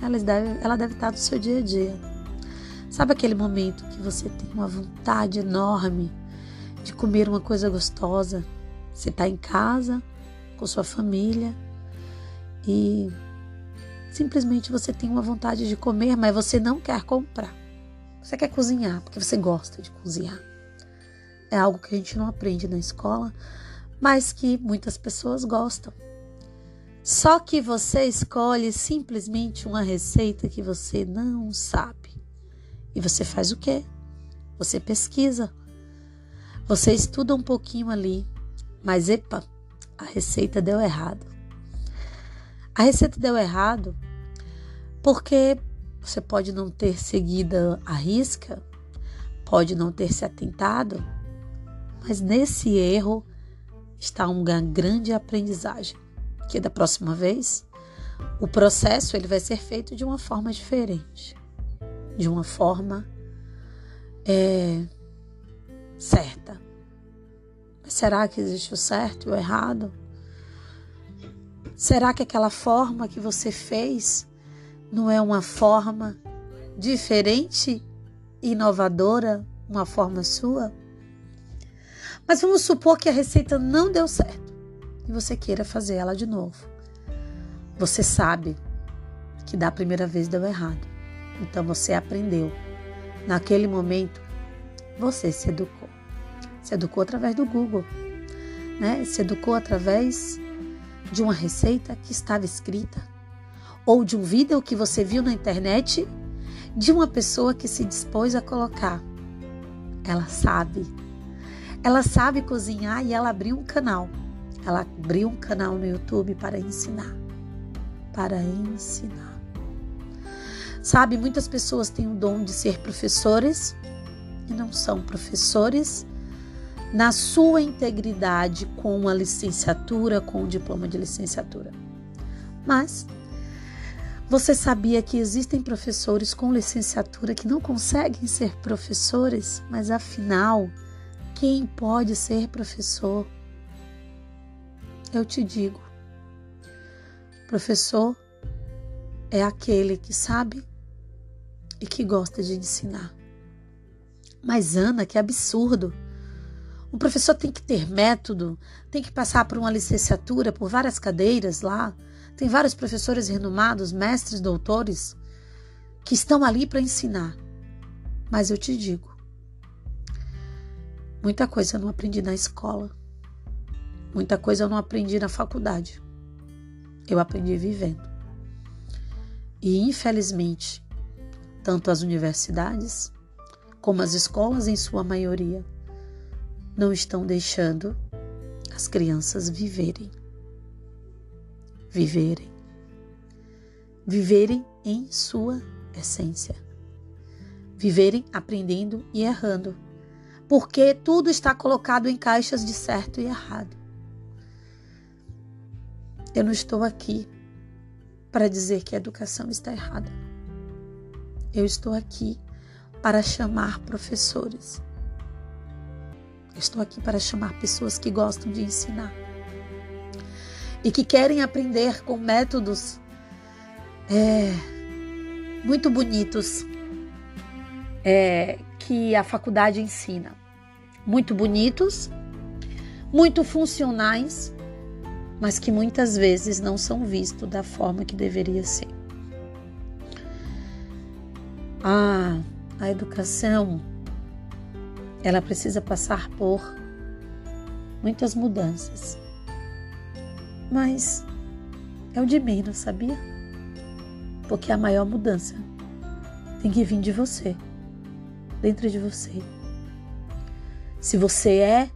Ela 0.00 0.18
deve, 0.18 0.58
ela 0.62 0.76
deve 0.76 0.92
estar 0.92 1.10
no 1.10 1.16
seu 1.16 1.38
dia 1.38 1.58
a 1.58 1.62
dia. 1.62 2.15
Sabe 2.96 3.12
aquele 3.12 3.34
momento 3.34 3.84
que 3.90 3.98
você 3.98 4.26
tem 4.26 4.50
uma 4.54 4.66
vontade 4.66 5.40
enorme 5.40 6.10
de 6.82 6.94
comer 6.94 7.28
uma 7.28 7.42
coisa 7.42 7.68
gostosa? 7.68 8.42
Você 8.94 9.10
está 9.10 9.28
em 9.28 9.36
casa 9.36 10.02
com 10.56 10.66
sua 10.66 10.82
família 10.82 11.54
e 12.66 13.12
simplesmente 14.10 14.72
você 14.72 14.94
tem 14.94 15.10
uma 15.10 15.20
vontade 15.20 15.68
de 15.68 15.76
comer, 15.76 16.16
mas 16.16 16.34
você 16.34 16.58
não 16.58 16.80
quer 16.80 17.02
comprar. 17.02 17.54
Você 18.22 18.34
quer 18.34 18.48
cozinhar 18.48 19.02
porque 19.02 19.20
você 19.20 19.36
gosta 19.36 19.82
de 19.82 19.90
cozinhar. 19.90 20.40
É 21.50 21.58
algo 21.58 21.78
que 21.78 21.94
a 21.94 21.98
gente 21.98 22.16
não 22.16 22.26
aprende 22.26 22.66
na 22.66 22.78
escola, 22.78 23.30
mas 24.00 24.32
que 24.32 24.56
muitas 24.56 24.96
pessoas 24.96 25.44
gostam. 25.44 25.92
Só 27.04 27.38
que 27.40 27.60
você 27.60 28.06
escolhe 28.06 28.72
simplesmente 28.72 29.68
uma 29.68 29.82
receita 29.82 30.48
que 30.48 30.62
você 30.62 31.04
não 31.04 31.52
sabe. 31.52 32.24
E 32.96 33.00
você 33.00 33.26
faz 33.26 33.52
o 33.52 33.58
quê? 33.58 33.84
Você 34.58 34.80
pesquisa. 34.80 35.52
Você 36.66 36.94
estuda 36.94 37.34
um 37.34 37.42
pouquinho 37.42 37.90
ali, 37.90 38.26
mas 38.82 39.10
epa, 39.10 39.44
a 39.98 40.04
receita 40.04 40.62
deu 40.62 40.80
errado. 40.80 41.26
A 42.74 42.84
receita 42.84 43.20
deu 43.20 43.36
errado 43.36 43.94
porque 45.02 45.58
você 46.00 46.22
pode 46.22 46.52
não 46.52 46.70
ter 46.70 46.98
seguido 46.98 47.78
a 47.84 47.92
risca, 47.92 48.62
pode 49.44 49.74
não 49.74 49.92
ter 49.92 50.10
se 50.10 50.24
atentado, 50.24 51.04
mas 52.02 52.18
nesse 52.18 52.70
erro 52.78 53.22
está 53.98 54.26
uma 54.26 54.62
grande 54.62 55.12
aprendizagem. 55.12 55.98
Porque 56.38 56.58
da 56.58 56.70
próxima 56.70 57.14
vez, 57.14 57.66
o 58.40 58.48
processo 58.48 59.18
ele 59.18 59.26
vai 59.26 59.38
ser 59.38 59.58
feito 59.58 59.94
de 59.94 60.02
uma 60.02 60.16
forma 60.16 60.50
diferente, 60.50 61.36
de 62.16 62.28
uma 62.28 62.44
forma 62.44 63.06
é, 64.24 64.84
certa. 65.98 66.60
Mas 67.82 67.92
será 67.92 68.26
que 68.26 68.40
existe 68.40 68.74
o 68.74 68.76
certo 68.76 69.28
e 69.28 69.32
o 69.32 69.34
errado? 69.34 69.92
Será 71.76 72.14
que 72.14 72.22
aquela 72.22 72.50
forma 72.50 73.06
que 73.06 73.20
você 73.20 73.52
fez 73.52 74.26
não 74.90 75.10
é 75.10 75.20
uma 75.20 75.42
forma 75.42 76.16
diferente, 76.76 77.84
inovadora, 78.42 79.46
uma 79.68 79.84
forma 79.84 80.22
sua? 80.22 80.72
Mas 82.26 82.40
vamos 82.40 82.62
supor 82.62 82.98
que 82.98 83.08
a 83.08 83.12
receita 83.12 83.58
não 83.58 83.92
deu 83.92 84.08
certo 84.08 84.52
e 85.06 85.12
você 85.12 85.36
queira 85.36 85.64
fazer 85.64 85.94
ela 85.94 86.14
de 86.16 86.26
novo. 86.26 86.56
Você 87.78 88.02
sabe 88.02 88.56
que 89.44 89.56
da 89.56 89.70
primeira 89.70 90.06
vez 90.06 90.26
deu 90.26 90.44
errado. 90.44 90.95
Então 91.40 91.64
você 91.64 91.92
aprendeu. 91.92 92.52
Naquele 93.26 93.66
momento, 93.66 94.20
você 94.98 95.32
se 95.32 95.48
educou. 95.48 95.88
Se 96.62 96.74
educou 96.74 97.02
através 97.02 97.34
do 97.34 97.44
Google, 97.44 97.84
né? 98.80 99.04
Se 99.04 99.20
educou 99.20 99.54
através 99.54 100.38
de 101.12 101.22
uma 101.22 101.32
receita 101.32 101.96
que 102.02 102.12
estava 102.12 102.44
escrita 102.44 103.00
ou 103.84 104.04
de 104.04 104.16
um 104.16 104.22
vídeo 104.22 104.60
que 104.60 104.74
você 104.74 105.04
viu 105.04 105.22
na 105.22 105.32
internet 105.32 106.06
de 106.76 106.90
uma 106.92 107.06
pessoa 107.06 107.54
que 107.54 107.68
se 107.68 107.84
dispôs 107.84 108.34
a 108.34 108.40
colocar. 108.40 109.00
Ela 110.04 110.26
sabe 110.26 110.86
ela 111.86 112.02
sabe 112.02 112.42
cozinhar 112.42 113.06
e 113.06 113.12
ela 113.12 113.30
abriu 113.30 113.56
um 113.56 113.62
canal. 113.62 114.08
Ela 114.66 114.80
abriu 114.80 115.28
um 115.28 115.36
canal 115.36 115.78
no 115.78 115.86
YouTube 115.86 116.34
para 116.34 116.58
ensinar. 116.58 117.14
Para 118.12 118.42
ensinar. 118.42 119.25
Sabe, 120.86 121.18
muitas 121.18 121.48
pessoas 121.48 121.90
têm 121.90 122.06
o 122.06 122.14
dom 122.14 122.44
de 122.44 122.52
ser 122.52 122.78
professores 122.78 123.74
e 124.48 124.52
não 124.52 124.72
são 124.72 125.02
professores 125.02 126.06
na 126.94 127.10
sua 127.10 127.60
integridade 127.60 128.66
com 128.76 129.08
a 129.08 129.12
licenciatura, 129.12 130.20
com 130.20 130.44
o 130.44 130.46
diploma 130.46 130.86
de 130.86 130.96
licenciatura. 130.96 131.72
Mas 132.64 133.04
você 134.30 134.54
sabia 134.54 135.02
que 135.02 135.18
existem 135.18 135.60
professores 135.60 136.32
com 136.32 136.52
licenciatura 136.52 137.34
que 137.34 137.48
não 137.48 137.60
conseguem 137.60 138.28
ser 138.28 138.54
professores, 138.58 139.60
mas 139.68 139.90
afinal 139.90 140.70
quem 141.34 141.66
pode 141.66 142.14
ser 142.14 142.46
professor? 142.46 143.26
Eu 145.12 145.24
te 145.24 145.42
digo, 145.42 145.80
professor 147.48 148.16
é 149.32 149.42
aquele 149.42 149.96
que 149.96 150.14
sabe 150.14 150.62
e 151.80 151.86
que 151.86 152.04
gosta 152.04 152.42
de 152.42 152.54
ensinar. 152.54 153.14
Mas, 154.42 154.76
Ana, 154.76 155.04
que 155.06 155.18
absurdo! 155.18 155.92
O 156.92 156.98
professor 156.98 157.34
tem 157.34 157.50
que 157.50 157.62
ter 157.62 157.88
método, 157.90 158.58
tem 158.90 159.02
que 159.02 159.10
passar 159.10 159.44
por 159.44 159.58
uma 159.58 159.70
licenciatura, 159.70 160.52
por 160.52 160.68
várias 160.68 160.98
cadeiras 160.98 161.60
lá. 161.60 161.94
Tem 162.36 162.48
vários 162.48 162.74
professores 162.74 163.28
renomados, 163.28 163.92
mestres, 163.92 164.40
doutores, 164.40 165.16
que 166.04 166.14
estão 166.14 166.44
ali 166.44 166.66
para 166.66 166.80
ensinar. 166.80 167.36
Mas 168.30 168.50
eu 168.50 168.58
te 168.58 168.76
digo, 168.76 169.16
Muita 171.26 171.48
coisa 171.48 171.76
eu 171.76 171.80
não 171.80 171.88
aprendi 171.88 172.22
na 172.22 172.32
escola. 172.32 172.88
Muita 174.14 174.38
coisa 174.38 174.62
eu 174.62 174.68
não 174.68 174.76
aprendi 174.76 175.18
na 175.18 175.28
faculdade. 175.28 176.00
Eu 177.08 177.18
aprendi 177.18 177.56
vivendo. 177.56 178.00
E 179.60 179.76
infelizmente, 179.80 180.85
tanto 181.66 181.90
as 181.90 182.00
universidades 182.00 183.12
como 183.80 184.00
as 184.00 184.14
escolas, 184.14 184.68
em 184.68 184.76
sua 184.76 185.02
maioria, 185.02 185.64
não 186.76 186.92
estão 186.92 187.26
deixando 187.26 187.96
as 188.72 188.86
crianças 188.86 189.50
viverem. 189.50 190.08
Viverem. 191.90 192.48
Viverem 194.06 194.64
em 194.84 195.10
sua 195.10 195.60
essência. 195.92 196.54
Viverem 197.76 198.24
aprendendo 198.32 199.04
e 199.12 199.24
errando 199.24 199.76
porque 200.46 200.94
tudo 200.94 201.28
está 201.28 201.52
colocado 201.52 202.08
em 202.08 202.16
caixas 202.16 202.64
de 202.64 202.72
certo 202.72 203.20
e 203.20 203.24
errado. 203.24 203.76
Eu 206.32 206.44
não 206.44 206.52
estou 206.52 206.84
aqui 206.84 207.26
para 208.30 208.46
dizer 208.46 208.84
que 208.84 208.94
a 208.94 208.98
educação 208.98 209.50
está 209.50 209.72
errada. 209.72 210.25
Eu 211.56 211.64
estou 211.64 211.94
aqui 211.94 212.38
para 213.00 213.22
chamar 213.22 213.78
professores. 213.78 214.82
Eu 216.52 216.58
estou 216.58 216.82
aqui 216.82 217.00
para 217.00 217.18
chamar 217.18 217.58
pessoas 217.58 217.98
que 217.98 218.10
gostam 218.10 218.52
de 218.52 218.60
ensinar 218.60 219.10
e 220.84 220.90
que 220.90 221.02
querem 221.02 221.40
aprender 221.40 222.02
com 222.02 222.18
métodos 222.18 223.00
é, 224.10 224.52
muito 225.64 225.88
bonitos, 225.88 226.66
é, 228.04 228.58
que 228.78 229.14
a 229.14 229.24
faculdade 229.24 229.80
ensina. 229.80 230.34
Muito 231.06 231.34
bonitos, 231.34 232.10
muito 233.10 233.42
funcionais, 233.42 234.52
mas 235.40 235.58
que 235.58 235.72
muitas 235.72 236.18
vezes 236.18 236.60
não 236.60 236.76
são 236.76 237.06
vistos 237.06 237.48
da 237.48 237.62
forma 237.62 238.04
que 238.04 238.14
deveria 238.14 238.62
ser. 238.62 238.95
A, 241.82 242.40
a 242.80 242.90
educação 242.90 243.80
ela 245.22 245.42
precisa 245.42 245.80
passar 245.80 246.28
por 246.30 246.60
muitas 248.02 248.34
mudanças. 248.34 249.18
Mas 250.70 251.24
é 252.14 252.20
o 252.20 252.26
de 252.26 252.38
menos, 252.38 252.76
sabia? 252.76 253.16
Porque 254.48 254.70
a 254.70 254.76
maior 254.76 255.04
mudança 255.04 255.56
tem 256.62 256.70
que 256.70 256.84
vir 256.84 257.00
de 257.00 257.12
você 257.12 257.56
dentro 258.60 258.88
de 258.88 258.98
você. 258.98 259.42
Se 261.00 261.16
você 261.16 261.58
é 261.58 261.90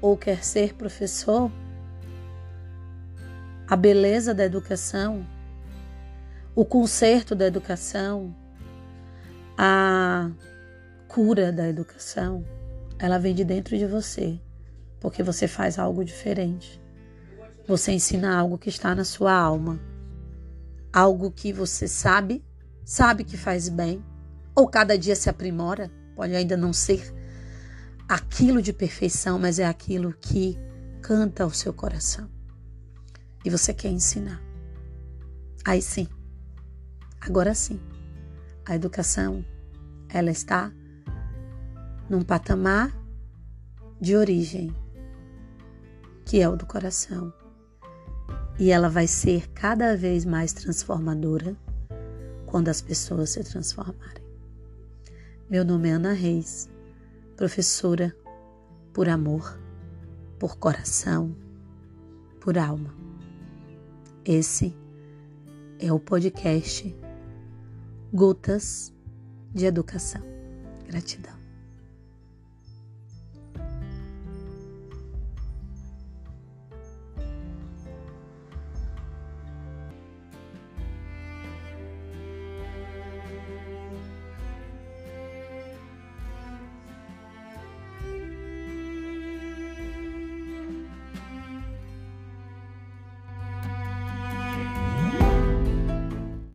ou 0.00 0.16
quer 0.16 0.42
ser 0.42 0.74
professor, 0.74 1.50
a 3.68 3.76
beleza 3.76 4.34
da 4.34 4.44
educação, 4.44 5.26
o 6.54 6.64
conserto 6.64 7.34
da 7.34 7.46
educação, 7.46 8.34
a 9.56 10.30
cura 11.08 11.52
da 11.52 11.68
educação, 11.68 12.44
ela 12.98 13.18
vem 13.18 13.34
de 13.34 13.44
dentro 13.44 13.76
de 13.76 13.86
você, 13.86 14.40
porque 15.00 15.22
você 15.22 15.46
faz 15.46 15.78
algo 15.78 16.04
diferente. 16.04 16.80
Você 17.66 17.92
ensina 17.92 18.36
algo 18.36 18.58
que 18.58 18.68
está 18.68 18.94
na 18.94 19.04
sua 19.04 19.32
alma, 19.32 19.80
algo 20.92 21.30
que 21.30 21.52
você 21.52 21.86
sabe, 21.86 22.44
sabe 22.84 23.24
que 23.24 23.36
faz 23.36 23.68
bem, 23.68 24.04
ou 24.54 24.68
cada 24.68 24.98
dia 24.98 25.16
se 25.16 25.28
aprimora, 25.28 25.90
pode 26.14 26.34
ainda 26.34 26.56
não 26.56 26.72
ser 26.72 27.14
aquilo 28.08 28.60
de 28.60 28.72
perfeição, 28.72 29.38
mas 29.38 29.58
é 29.58 29.64
aquilo 29.64 30.12
que 30.12 30.58
canta 31.00 31.44
ao 31.44 31.50
seu 31.50 31.72
coração. 31.72 32.28
E 33.44 33.50
você 33.50 33.72
quer 33.72 33.88
ensinar. 33.88 34.40
Aí 35.64 35.80
sim, 35.80 36.08
agora 37.20 37.54
sim, 37.54 37.80
a 38.66 38.74
educação, 38.74 39.44
ela 40.08 40.30
está 40.30 40.72
num 42.08 42.22
patamar 42.22 42.96
de 44.00 44.16
origem, 44.16 44.74
que 46.24 46.40
é 46.40 46.48
o 46.48 46.56
do 46.56 46.66
coração. 46.66 47.32
E 48.58 48.70
ela 48.70 48.88
vai 48.88 49.06
ser 49.06 49.48
cada 49.52 49.96
vez 49.96 50.24
mais 50.24 50.52
transformadora 50.52 51.56
quando 52.46 52.68
as 52.68 52.80
pessoas 52.80 53.30
se 53.30 53.42
transformarem. 53.42 54.22
Meu 55.48 55.64
nome 55.64 55.88
é 55.88 55.92
Ana 55.92 56.12
Reis, 56.12 56.68
professora 57.36 58.14
por 58.92 59.08
amor, 59.08 59.58
por 60.38 60.56
coração, 60.56 61.34
por 62.40 62.58
alma. 62.58 62.94
Esse 64.24 64.76
é 65.78 65.92
o 65.92 65.98
podcast 65.98 67.01
Gotas 68.14 68.92
de 69.54 69.64
Educação. 69.64 70.20
Gratidão. 70.86 71.41